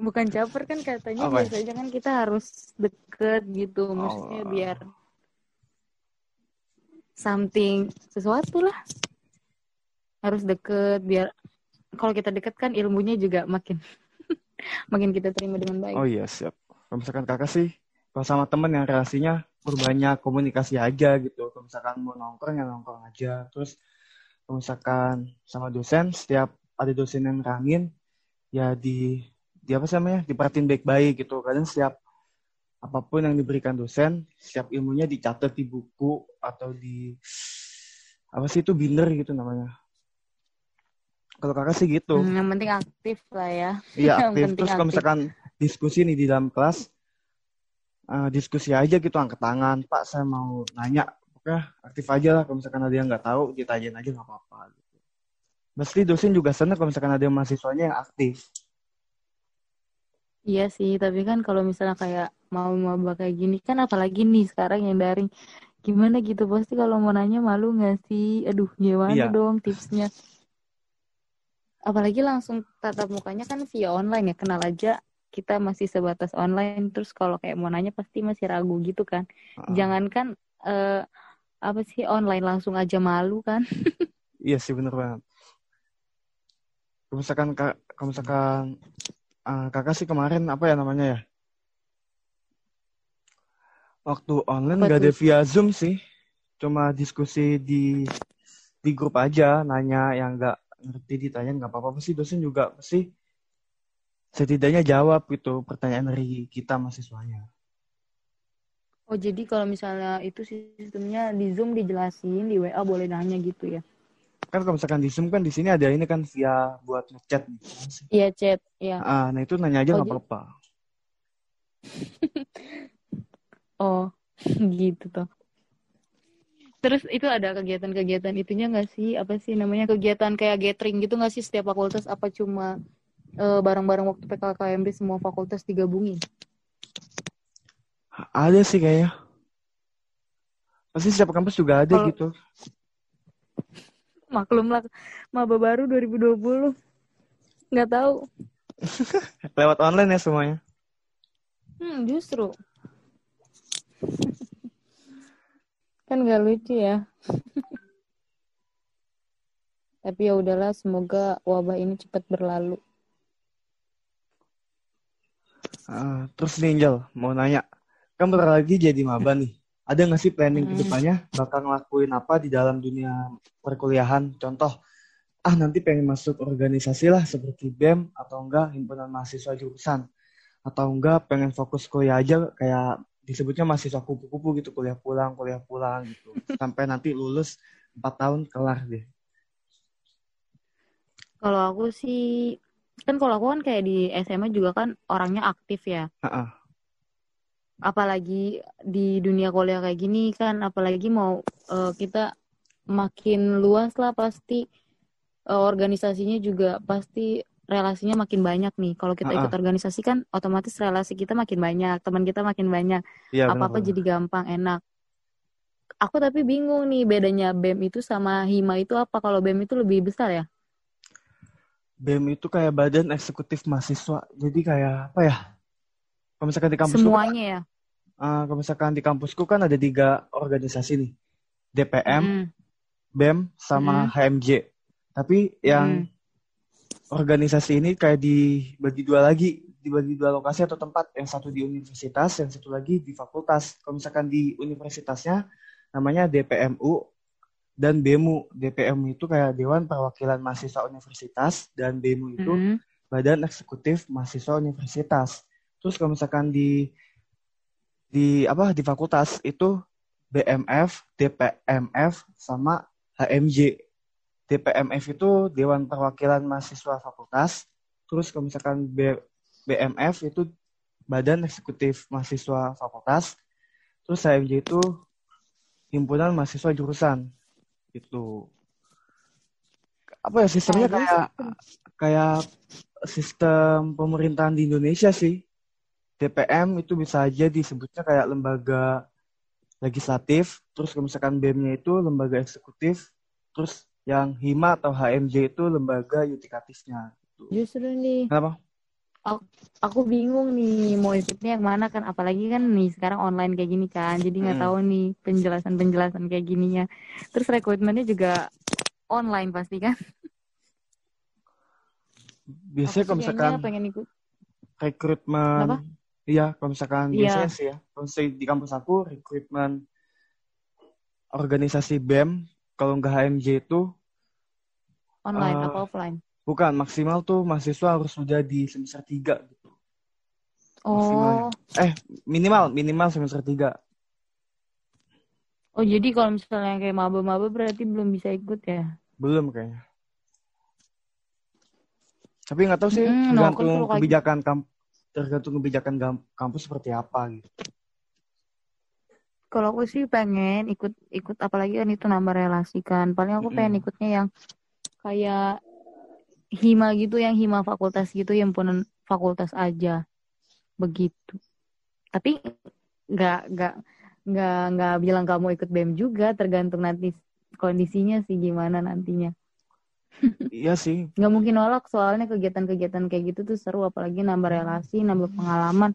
Bukan 0.00 0.32
caper 0.32 0.64
kan 0.64 0.80
katanya 0.80 1.28
Apa? 1.28 1.44
biasanya 1.44 1.76
kan 1.76 1.92
kita 1.92 2.24
harus 2.24 2.72
deket 2.80 3.44
gitu, 3.52 3.92
maksudnya 3.92 4.40
Oh. 4.40 4.48
biar 4.48 4.76
something 7.12 7.92
sesuatu 8.08 8.64
lah. 8.64 8.78
Harus 10.24 10.40
deket 10.40 11.04
biar 11.04 11.28
kalau 11.98 12.12
kita 12.14 12.30
deket 12.30 12.54
kan 12.54 12.70
ilmunya 12.74 13.18
juga 13.18 13.46
makin 13.48 13.80
makin 14.92 15.10
kita 15.10 15.34
terima 15.34 15.58
dengan 15.58 15.82
baik. 15.82 15.96
oh 15.96 16.06
iya 16.06 16.26
siap. 16.28 16.54
Kalau 16.68 16.98
misalkan 16.98 17.26
kakak 17.26 17.50
sih 17.50 17.68
kalau 18.10 18.26
sama 18.26 18.44
temen 18.50 18.70
yang 18.74 18.86
relasinya 18.86 19.46
perbanyak 19.62 20.18
komunikasi 20.18 20.78
aja 20.78 21.18
gitu. 21.22 21.50
Kalau 21.50 21.64
misalkan 21.66 22.02
mau 22.02 22.14
nongkrong 22.18 22.56
ya 22.58 22.64
nongkrong 22.66 23.02
aja. 23.06 23.46
Terus 23.54 23.78
kalau 24.46 24.58
misalkan 24.58 25.14
sama 25.46 25.70
dosen 25.70 26.10
setiap 26.10 26.50
ada 26.74 26.90
dosen 26.90 27.26
yang 27.26 27.38
nerangin 27.38 27.92
ya 28.50 28.74
di 28.74 29.22
di 29.60 29.70
apa 29.76 29.86
sih 29.86 29.96
namanya 29.98 30.26
diperhatiin 30.26 30.66
baik-baik 30.66 31.22
gitu. 31.22 31.38
Kadang 31.42 31.66
setiap 31.66 32.02
apa 32.80 32.98
pun 33.04 33.20
yang 33.20 33.36
diberikan 33.36 33.76
dosen 33.76 34.24
setiap 34.40 34.72
ilmunya 34.72 35.04
dicatat 35.04 35.52
di 35.52 35.68
buku 35.68 36.24
atau 36.40 36.72
di 36.72 37.12
apa 38.32 38.48
sih 38.48 38.64
itu 38.64 38.72
binder 38.72 39.04
gitu 39.12 39.36
namanya 39.36 39.79
kalau 41.40 41.54
kakak 41.56 41.74
sih 41.74 41.88
gitu 41.88 42.20
Hmm, 42.20 42.36
yang 42.36 42.46
penting 42.52 42.70
aktif 42.70 43.18
lah 43.32 43.50
ya. 43.50 43.70
Iya 43.96 44.12
aktif. 44.28 44.46
Terus 44.54 44.70
kalau 44.70 44.88
misalkan 44.88 45.18
diskusi 45.56 45.98
nih 46.04 46.16
di 46.16 46.24
dalam 46.30 46.52
kelas, 46.52 46.86
eh, 48.08 48.28
diskusi 48.28 48.70
aja 48.76 48.96
gitu 49.00 49.16
angkat 49.16 49.40
tangan, 49.40 49.82
Pak 49.88 50.02
saya 50.04 50.24
mau 50.24 50.62
nanya, 50.76 51.08
oke 51.36 51.56
aktif 51.84 52.06
aja 52.12 52.30
lah. 52.36 52.42
Kalau 52.44 52.60
misalkan 52.60 52.82
ada 52.84 52.94
yang 52.94 53.06
nggak 53.08 53.24
tahu, 53.24 53.42
ditanyain 53.56 53.96
aja 53.96 54.08
nggak 54.12 54.26
apa-apa. 54.28 54.58
Gitu. 54.76 54.96
Mesti 55.80 56.00
dosen 56.04 56.32
juga 56.36 56.50
senang 56.52 56.76
kalau 56.76 56.88
misalkan 56.92 57.14
ada 57.16 57.24
yang 57.24 57.34
mahasiswanya 57.34 57.84
yang 57.90 57.96
aktif. 57.96 58.34
Iya 60.40 60.72
sih, 60.72 60.96
tapi 60.96 61.20
kan 61.28 61.38
kalau 61.46 61.60
misalnya 61.60 61.96
kayak 62.00 62.28
mau 62.48 62.72
maba 62.74 63.12
kayak 63.12 63.34
gini 63.36 63.56
kan 63.60 63.76
apalagi 63.84 64.24
nih 64.24 64.48
sekarang 64.50 64.80
yang 64.88 64.96
daring 64.98 65.28
gimana 65.84 66.16
gitu 66.20 66.44
pasti 66.48 66.72
kalau 66.80 66.96
mau 67.00 67.12
nanya 67.12 67.38
malu 67.44 67.76
nggak 67.76 67.96
sih? 68.08 68.48
Aduh, 68.48 68.68
gimana 68.80 69.12
Iya. 69.16 69.26
dong 69.36 69.60
tipsnya? 69.64 70.08
Apalagi 71.80 72.20
langsung 72.20 72.64
tatap 72.80 73.08
mukanya 73.08 73.48
kan 73.48 73.64
via 73.64 73.88
online 73.90 74.32
ya, 74.32 74.36
kenal 74.36 74.60
aja 74.60 75.00
kita 75.30 75.62
masih 75.62 75.86
sebatas 75.86 76.34
online 76.34 76.90
terus 76.90 77.14
kalau 77.14 77.38
kayak 77.38 77.54
mau 77.54 77.70
nanya 77.70 77.94
pasti 77.94 78.20
masih 78.20 78.50
ragu 78.50 78.76
gitu 78.82 79.06
kan. 79.06 79.24
Heeh. 79.56 79.74
Jangankan 79.78 80.34
eh, 80.66 81.02
apa 81.60 81.80
sih 81.86 82.04
online 82.04 82.44
langsung 82.44 82.74
aja 82.76 82.98
malu 82.98 83.40
kan? 83.40 83.64
Iya 84.40 84.56
sih 84.56 84.72
bener 84.72 84.96
banget. 84.96 85.20
Kalau 87.12 87.20
misalkan 87.20 87.52
kak, 87.52 87.76
kalau 87.92 88.08
misalkan 88.08 88.80
eh, 89.44 89.66
kakak 89.68 89.94
sih 89.96 90.08
kemarin 90.08 90.48
apa 90.48 90.64
ya 90.64 90.74
namanya 90.80 91.04
ya? 91.16 91.18
Waktu 94.00 94.34
online 94.48 94.80
nggak 94.80 95.00
ada 95.04 95.12
via 95.12 95.38
Zoom 95.44 95.76
sih, 95.76 96.00
cuma 96.56 96.88
diskusi 96.96 97.60
di 97.60 98.08
di 98.80 98.90
grup 98.96 99.20
aja, 99.20 99.60
nanya 99.60 100.16
yang 100.16 100.40
nggak 100.40 100.56
ngerti 100.80 101.14
ditanyain 101.28 101.56
nggak 101.56 101.70
apa-apa 101.70 102.00
sih 102.00 102.16
dosen 102.16 102.40
juga 102.40 102.72
pasti 102.72 103.08
setidaknya 104.30 104.80
jawab 104.80 105.26
gitu 105.28 105.60
pertanyaan 105.66 106.14
dari 106.14 106.46
kita 106.46 106.78
mahasiswanya. 106.78 107.44
Oh, 109.10 109.18
jadi 109.18 109.42
kalau 109.42 109.66
misalnya 109.66 110.22
itu 110.22 110.46
sistemnya 110.46 111.34
di 111.34 111.50
Zoom 111.50 111.74
dijelasin, 111.74 112.46
di 112.46 112.62
WA 112.62 112.78
boleh 112.86 113.10
nanya 113.10 113.34
gitu 113.42 113.66
ya. 113.66 113.82
Kan 114.54 114.62
kalau 114.62 114.78
misalkan 114.78 115.02
di 115.02 115.10
Zoom 115.10 115.34
kan 115.34 115.42
di 115.42 115.50
sini 115.50 115.66
ada 115.66 115.90
ini 115.90 116.06
kan 116.06 116.22
via 116.22 116.78
buat 116.86 117.10
ngechat. 117.10 117.42
Iya, 118.06 118.30
chat. 118.30 118.62
Iya. 118.78 119.02
Ah, 119.02 119.34
nah 119.34 119.42
itu 119.42 119.58
nanya 119.58 119.82
aja 119.82 119.94
Oh, 119.94 119.96
nggak 119.98 120.06
jadi- 120.06 120.14
apa-apa. 120.14 120.40
Oh, 123.80 124.12
gitu 124.78 125.08
tuh. 125.10 125.26
Terus 126.80 127.04
itu 127.12 127.28
ada 127.28 127.52
kegiatan-kegiatan 127.52 128.32
itunya 128.40 128.72
nggak 128.72 128.88
sih? 128.96 129.12
Apa 129.20 129.36
sih 129.36 129.52
namanya 129.52 129.84
kegiatan 129.92 130.32
kayak 130.32 130.58
gathering 130.64 131.04
gitu 131.04 131.20
nggak 131.20 131.32
sih 131.32 131.44
setiap 131.44 131.68
fakultas? 131.68 132.08
Apa 132.08 132.32
cuma 132.32 132.80
eh, 133.36 133.60
bareng-bareng 133.60 134.08
waktu 134.08 134.24
PKKMB 134.24 134.86
semua 134.96 135.20
fakultas 135.20 135.60
digabungin? 135.60 136.16
Ada 138.32 138.64
sih 138.64 138.80
kayaknya. 138.80 139.12
Pasti 140.90 141.12
setiap 141.12 141.36
kampus 141.36 141.54
juga 141.54 141.84
ada 141.84 141.94
Kalau- 141.94 142.08
gitu. 142.08 142.26
Maklum 144.30 144.70
lah, 144.70 144.86
maba 145.34 145.58
baru 145.58 145.90
2020. 145.90 146.70
Nggak 147.68 147.88
tahu. 147.90 148.14
Lewat 149.58 149.78
online 149.82 150.10
ya 150.16 150.20
semuanya. 150.22 150.56
Hmm, 151.82 152.06
justru. 152.06 152.54
Kan 156.10 156.18
nggak 156.26 156.42
lucu 156.42 156.74
ya. 156.74 157.06
Tapi 160.02 160.26
ya 160.26 160.34
udahlah, 160.34 160.74
semoga 160.74 161.38
wabah 161.46 161.78
ini 161.78 161.94
cepat 161.94 162.26
berlalu. 162.26 162.82
Ah, 165.86 166.26
terus 166.34 166.58
nih 166.58 166.74
Angel, 166.74 166.94
mau 167.14 167.30
nanya. 167.30 167.62
Kan 168.18 168.26
bentar 168.30 168.50
lagi 168.58 168.74
jadi 168.74 168.98
maba 169.06 169.38
nih. 169.38 169.54
Ada 169.86 170.06
nggak 170.06 170.22
sih 170.22 170.34
planning 170.34 170.66
ke 170.66 170.74
Mm-mm. 170.74 170.82
depannya 170.86 171.14
bakal 171.34 171.66
ngelakuin 171.66 172.10
apa 172.14 172.34
di 172.42 172.48
dalam 172.50 172.82
dunia 172.82 173.10
perkuliahan? 173.62 174.34
Contoh, 174.38 174.82
ah 175.46 175.54
nanti 175.54 175.78
pengen 175.82 176.06
masuk 176.10 176.38
organisasi 176.42 177.10
lah 177.10 177.22
seperti 177.22 177.70
BEM 177.70 178.10
atau 178.14 178.42
enggak 178.42 178.74
himpunan 178.74 179.06
mahasiswa 179.10 179.54
jurusan. 179.54 180.06
Atau 180.66 180.90
enggak 180.90 181.26
pengen 181.30 181.50
fokus 181.54 181.86
kuliah 181.86 182.18
aja 182.18 182.50
kayak 182.58 183.02
disebutnya 183.24 183.68
mahasiswa 183.68 184.00
kupu-kupu 184.02 184.58
gitu, 184.58 184.74
kuliah 184.74 184.96
pulang, 184.96 185.36
kuliah 185.36 185.60
pulang 185.62 186.04
gitu. 186.08 186.34
Sampai 186.60 186.88
nanti 186.88 187.12
lulus 187.14 187.60
4 187.94 188.14
tahun 188.16 188.40
kelar 188.48 188.86
deh. 188.88 189.04
Kalau 191.40 191.72
aku 191.72 191.88
sih 191.88 192.60
kan 193.04 193.16
kalau 193.16 193.40
aku 193.40 193.46
kan 193.56 193.60
kayak 193.64 193.82
di 193.88 194.12
SMA 194.24 194.52
juga 194.52 194.76
kan 194.76 194.92
orangnya 195.08 195.48
aktif 195.48 195.88
ya 195.88 196.12
Ha-ha. 196.20 196.52
apalagi 197.80 198.60
di 198.84 199.24
dunia 199.24 199.48
kuliah 199.48 199.80
kayak 199.80 199.98
gini 199.98 200.36
kan 200.36 200.60
apalagi 200.60 201.08
mau 201.08 201.40
eh, 201.72 201.92
kita 201.96 202.36
makin 202.90 203.62
luas 203.62 203.96
lah 203.96 204.12
pasti 204.12 204.68
eh, 205.48 205.62
organisasinya 205.70 206.36
juga 206.44 206.76
pasti 206.84 207.40
relasinya 207.70 208.26
makin 208.26 208.42
banyak 208.42 208.74
nih 208.74 208.92
kalau 208.98 209.14
kita 209.14 209.30
ikut 209.30 209.52
organisasi 209.54 210.02
kan 210.02 210.26
otomatis 210.34 210.74
relasi 210.74 211.14
kita 211.14 211.38
makin 211.38 211.62
banyak 211.62 212.02
teman 212.02 212.26
kita 212.26 212.42
makin 212.42 212.66
banyak 212.66 213.02
Iya 213.30 213.46
apa-apa 213.46 213.78
benar-benar. 213.78 213.86
jadi 213.86 214.00
gampang 214.02 214.44
enak 214.50 214.80
aku 216.02 216.16
tapi 216.18 216.42
bingung 216.42 216.90
nih 216.90 217.06
bedanya 217.06 217.54
BEM 217.54 217.86
itu 217.86 218.02
sama 218.02 218.42
HIMA 218.42 218.82
itu 218.82 218.98
apa 218.98 219.22
kalau 219.22 219.38
BEM 219.38 219.62
itu 219.64 219.78
lebih 219.78 220.10
besar 220.10 220.34
ya 220.34 220.44
BEM 222.00 222.32
itu 222.32 222.48
kayak 222.48 222.72
badan 222.72 223.12
eksekutif 223.12 223.68
mahasiswa. 223.68 224.24
Jadi 224.32 224.60
kayak 224.64 225.12
apa 225.12 225.20
ya? 225.20 225.36
Kalau 226.40 226.48
misalkan 226.48 226.72
di 226.72 226.80
kampusku 226.80 227.04
kan, 227.04 227.28
semuanya 227.28 227.44
ya 227.44 227.60
eh, 228.16 228.42
kalau 228.48 228.56
misalkan 228.56 228.92
di 228.96 229.02
kampusku 229.04 229.44
kan 229.44 229.60
ada 229.60 229.76
tiga 229.76 230.24
organisasi 230.32 230.92
nih. 230.96 231.12
DPM, 231.70 232.24
Mm, 232.24 232.44
BEM, 233.14 233.38
sama 233.54 234.10
HMJ. 234.10 234.66
Tapi 235.14 235.54
yang 235.62 236.08
mm. 236.08 236.19
Organisasi 237.10 237.82
ini 237.82 237.98
kayak 237.98 238.22
dibagi 238.22 239.02
dua 239.02 239.26
lagi, 239.26 239.66
dibagi 239.82 240.14
dua 240.14 240.30
lokasi 240.30 240.62
atau 240.62 240.78
tempat. 240.78 241.10
Yang 241.18 241.28
satu 241.34 241.50
di 241.50 241.66
universitas, 241.66 242.38
yang 242.38 242.50
satu 242.50 242.70
lagi 242.70 243.02
di 243.02 243.10
fakultas. 243.12 243.82
Kalau 243.82 243.98
misalkan 243.98 244.30
di 244.30 244.54
universitasnya 244.56 245.50
namanya 245.90 246.30
DPMU 246.30 247.10
dan 247.80 248.04
BEMU. 248.04 248.46
DPMU 248.52 249.16
itu 249.16 249.24
kayak 249.24 249.56
Dewan 249.56 249.88
Perwakilan 249.88 250.36
Mahasiswa 250.38 250.84
Universitas 250.84 251.72
dan 251.72 251.96
BEMU 251.96 252.36
itu 252.36 252.52
Mm. 252.52 252.76
Badan 253.10 253.42
Eksekutif 253.42 254.06
Mahasiswa 254.06 254.60
Universitas. 254.60 255.42
Terus 255.80 255.96
kalau 255.96 256.12
misalkan 256.12 256.52
di 256.52 256.92
di 258.06 258.44
apa 258.44 258.70
di 258.76 258.84
fakultas 258.84 259.40
itu 259.42 259.80
BMF, 260.30 261.02
DPMF 261.18 262.22
sama 262.38 262.86
HMJ. 263.18 263.89
DPMF 264.50 265.04
itu 265.14 265.30
Dewan 265.54 265.86
Perwakilan 265.86 266.42
Mahasiswa 266.42 266.98
Fakultas. 266.98 267.70
Terus 268.10 268.34
kalau 268.34 268.50
misalkan 268.50 268.90
B- 268.90 269.22
BMF 269.62 270.26
itu 270.26 270.50
Badan 271.06 271.46
Eksekutif 271.46 272.10
Mahasiswa 272.10 272.74
Fakultas. 272.74 273.38
Terus 274.02 274.26
HMJ 274.26 274.66
itu 274.66 274.82
Himpunan 275.94 276.34
Mahasiswa 276.34 276.74
Jurusan. 276.74 277.30
Itu 277.94 278.50
apa 280.20 280.44
ya 280.44 280.48
sistemnya 280.50 280.90
Kayak 280.90 280.98
kayak 280.98 281.26
kayak 281.96 282.36
sistem 283.06 283.94
pemerintahan 283.94 284.58
di 284.58 284.66
Indonesia 284.66 285.14
sih. 285.14 285.46
DPM 286.20 286.76
itu 286.82 286.92
bisa 286.98 287.24
aja 287.24 287.48
disebutnya 287.48 288.04
kayak 288.04 288.28
lembaga 288.28 289.08
legislatif, 289.80 290.60
terus 290.76 290.92
kalau 290.92 291.08
misalkan 291.08 291.40
BEM-nya 291.40 291.80
itu 291.80 291.96
lembaga 291.96 292.36
eksekutif, 292.36 293.08
terus 293.56 293.88
yang 294.10 294.34
HIMA 294.34 294.74
atau 294.74 294.90
HMJ 294.90 295.54
itu 295.54 295.62
lembaga 295.70 296.26
yudikatifnya. 296.26 297.14
Gitu. 297.14 297.44
justru 297.54 297.86
nih 297.94 298.26
Kenapa? 298.26 298.58
aku 299.80 300.00
bingung 300.04 300.52
nih 300.56 300.96
mau 300.96 301.12
ikutnya 301.16 301.56
yang 301.56 301.64
mana 301.64 301.88
kan 301.88 302.04
apalagi 302.04 302.52
kan 302.52 302.60
nih 302.60 302.88
sekarang 302.92 303.20
online 303.20 303.52
kayak 303.56 303.70
gini 303.72 303.86
kan 303.88 304.16
jadi 304.20 304.36
nggak 304.36 304.58
Hmm. 304.60 304.64
tahu 304.68 304.76
nih 304.84 305.06
penjelasan 305.24 305.74
penjelasan 305.80 306.24
kayak 306.28 306.44
gininya 306.48 306.84
terus 307.32 307.48
rekrutmennya 307.48 308.04
juga 308.04 308.48
online 309.08 309.52
pasti 309.52 309.76
kan 309.80 309.96
Biasanya 312.50 313.04
aku 313.04 313.08
kalau 313.14 313.20
misalkan 313.22 313.52
pengen 313.62 313.84
ikut 313.94 314.06
rekrutmen, 314.80 315.58
Kenapa? 315.60 315.78
iya 316.26 316.46
kalau 316.56 316.70
misalkan 316.72 317.06
Iya. 317.12 317.22
biasanya 317.22 317.50
sih 317.52 317.66
ya, 317.70 317.76
kalau 317.92 318.06
di 318.10 318.44
kampus 318.48 318.72
aku 318.74 318.94
rekrutmen 319.06 319.84
organisasi 321.30 322.02
BEM, 322.02 322.42
kalau 322.74 322.98
nggak 322.98 323.12
HMJ 323.12 323.46
itu 323.62 323.92
online 325.24 325.58
Eh, 325.58 325.66
apa 325.66 325.78
offline 325.86 326.16
bukan 326.44 326.72
maksimal 326.74 327.22
tuh 327.22 327.46
mahasiswa 327.46 327.88
harus 327.94 328.10
sudah 328.10 328.40
di 328.42 328.66
semester 328.66 329.02
3 329.06 329.34
gitu. 329.46 329.68
maksimalnya. 330.90 331.44
oh 331.46 331.50
Eh, 331.78 331.92
minimal 332.26 332.72
minimal 332.74 333.08
semester 333.14 333.42
3. 333.44 333.70
oh 335.76 335.84
jadi 335.86 336.08
kalau 336.16 336.30
misalnya 336.36 336.74
kayak 336.82 336.96
maba-maba 336.96 337.46
berarti 337.48 337.82
belum 337.86 338.08
bisa 338.14 338.28
ikut 338.34 338.60
ya 338.66 338.98
Belum 339.20 339.52
kayaknya. 339.52 339.84
Tapi 342.48 342.60
nggak 342.66 342.80
tahu 342.82 342.90
sih, 342.90 343.06
Hmm, 343.06 343.38
no, 343.38 343.54
tergantung 343.54 343.68
kayak 343.86 343.90
kebijakan 343.94 344.38
kamp 344.42 344.62
tergantung 345.14 345.54
kebijakan 345.58 345.94
kampus 346.34 346.62
seperti 346.66 346.90
apa 346.90 347.20
gitu. 347.30 347.48
kalau 349.50 349.74
aku 349.74 349.82
sih 349.92 350.06
pengen 350.06 350.70
ikut 350.70 350.94
ikut 351.10 351.36
apalagi 351.42 351.74
kan 351.82 351.90
itu 351.90 352.06
nambah 352.06 352.34
relasi 352.38 352.78
kan 352.86 353.06
paling 353.18 353.34
aku 353.38 353.50
pengen 353.50 353.74
Mm-mm. 353.74 353.82
ikutnya 353.82 354.08
yang 354.16 354.26
kayak 355.00 355.60
hima 356.50 356.90
gitu 356.98 357.16
yang 357.22 357.38
hima 357.38 357.62
fakultas 357.62 358.10
gitu 358.10 358.34
yang 358.34 358.50
pun 358.50 358.82
fakultas 359.06 359.54
aja. 359.54 360.04
Begitu. 360.76 361.34
Tapi 362.10 362.42
nggak 363.10 363.40
nggak 363.54 363.74
nggak 364.30 364.60
nggak 364.76 364.94
bilang 365.02 365.24
kamu 365.26 365.46
ikut 365.56 365.70
bem 365.70 365.94
juga 365.98 366.36
tergantung 366.36 366.84
nanti 366.84 367.14
kondisinya 367.58 368.22
sih 368.26 368.36
gimana 368.38 368.82
nantinya. 368.84 369.30
Iya 370.50 370.74
sih, 370.74 371.06
nggak 371.14 371.30
mungkin 371.30 371.54
nolak 371.54 371.86
soalnya 371.86 372.26
kegiatan-kegiatan 372.26 373.06
kayak 373.06 373.24
gitu 373.30 373.40
tuh 373.54 373.58
seru 373.58 373.86
apalagi 373.86 374.26
nambah 374.26 374.50
relasi 374.50 375.06
nambah 375.06 375.30
pengalaman. 375.30 375.94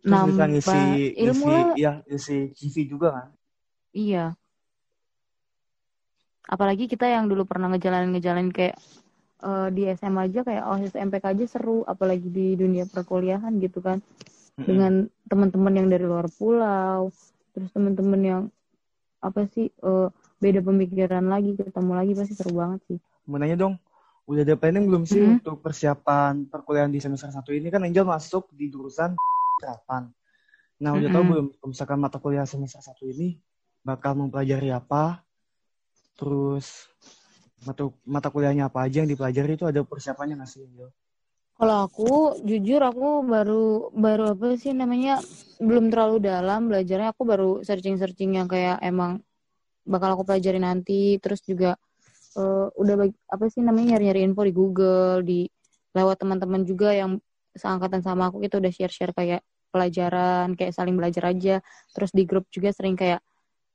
Terus 0.00 0.22
bisa 0.32 0.44
nambah 0.44 0.46
ngisi 0.48 0.80
ilmu 1.20 1.44
ngisi 1.44 1.52
lah. 1.52 1.74
ya 1.76 1.92
ngisi 2.08 2.36
CV 2.56 2.74
juga 2.88 3.08
kan. 3.12 3.28
iya 3.92 4.24
apalagi 6.46 6.86
kita 6.86 7.06
yang 7.10 7.26
dulu 7.26 7.44
pernah 7.46 7.70
ngejalanin-ngejalanin 7.74 8.50
kayak 8.54 8.78
eh, 9.42 9.68
di 9.74 9.90
SMA 9.94 10.30
aja 10.30 10.40
kayak 10.46 10.64
OSIS 10.64 10.94
MPK 10.94 11.24
aja 11.34 11.44
seru 11.46 11.82
apalagi 11.84 12.30
di 12.30 12.54
dunia 12.54 12.86
perkuliahan 12.86 13.52
gitu 13.58 13.82
kan 13.82 13.98
Mm-mm. 14.56 14.64
dengan 14.64 14.92
teman-teman 15.26 15.72
yang 15.74 15.88
dari 15.90 16.06
luar 16.06 16.30
pulau 16.30 17.10
terus 17.52 17.70
teman-teman 17.74 18.20
yang 18.22 18.42
apa 19.20 19.48
sih 19.50 19.68
eh, 19.68 20.08
beda 20.38 20.60
pemikiran 20.62 21.24
lagi 21.26 21.56
ketemu 21.56 21.92
lagi 21.96 22.12
pasti 22.14 22.34
seru 22.36 22.54
banget 22.56 22.80
sih 22.86 22.98
Mau 23.26 23.42
nanya 23.42 23.58
dong, 23.58 23.74
udah 24.30 24.46
ada 24.46 24.54
planning 24.54 24.86
belum 24.86 25.02
sih 25.02 25.18
Mm-mm. 25.18 25.42
untuk 25.42 25.58
persiapan 25.58 26.46
perkuliahan 26.46 26.94
di 26.94 27.02
semester 27.02 27.26
1 27.26 27.42
ini 27.58 27.74
kan 27.74 27.82
Angel 27.82 28.06
masuk 28.06 28.54
di 28.54 28.70
jurusan 28.70 29.18
terapan. 29.58 30.06
Nah, 30.78 30.94
udah 30.94 31.10
tahu 31.10 31.22
Mm-mm. 31.26 31.50
belum 31.50 31.74
misalkan 31.74 31.98
mata 31.98 32.22
kuliah 32.22 32.46
semester 32.46 32.78
1 32.78 33.02
ini 33.10 33.34
bakal 33.82 34.14
mempelajari 34.14 34.70
apa? 34.70 35.25
Terus 36.16 36.88
mata 37.64 37.88
mata 38.08 38.28
kuliahnya 38.32 38.68
apa 38.72 38.88
aja 38.88 39.04
yang 39.04 39.10
dipelajari 39.10 39.56
itu 39.56 39.64
ada 39.68 39.80
persiapannya 39.84 40.40
nggak 40.40 40.50
sih 40.50 40.64
Angel? 40.64 40.90
Kalau 41.56 41.88
aku 41.88 42.36
jujur 42.44 42.84
aku 42.84 43.24
baru 43.24 43.88
baru 43.96 44.36
apa 44.36 44.60
sih 44.60 44.76
namanya 44.76 45.24
belum 45.56 45.88
terlalu 45.88 46.20
dalam 46.20 46.68
belajarnya. 46.68 47.16
Aku 47.16 47.24
baru 47.24 47.64
searching-searching 47.64 48.36
yang 48.36 48.44
kayak 48.44 48.76
emang 48.84 49.24
bakal 49.88 50.12
aku 50.16 50.28
pelajari 50.28 50.60
nanti. 50.60 51.16
Terus 51.16 51.40
juga 51.40 51.80
eh, 52.36 52.66
udah 52.76 52.94
bag- 53.00 53.20
apa 53.32 53.44
sih 53.48 53.64
namanya 53.64 53.96
nyari-nyari 53.96 54.20
info 54.28 54.44
di 54.44 54.52
Google 54.52 55.24
di 55.24 55.48
lewat 55.96 56.20
teman-teman 56.20 56.60
juga 56.68 56.92
yang 56.92 57.16
seangkatan 57.56 58.04
sama 58.04 58.28
aku 58.28 58.44
kita 58.44 58.60
udah 58.60 58.68
share-share 58.68 59.16
kayak 59.16 59.40
pelajaran 59.72 60.52
kayak 60.60 60.76
saling 60.76 60.92
belajar 60.92 61.32
aja. 61.32 61.64
Terus 61.96 62.12
di 62.12 62.28
grup 62.28 62.44
juga 62.52 62.68
sering 62.68 63.00
kayak 63.00 63.24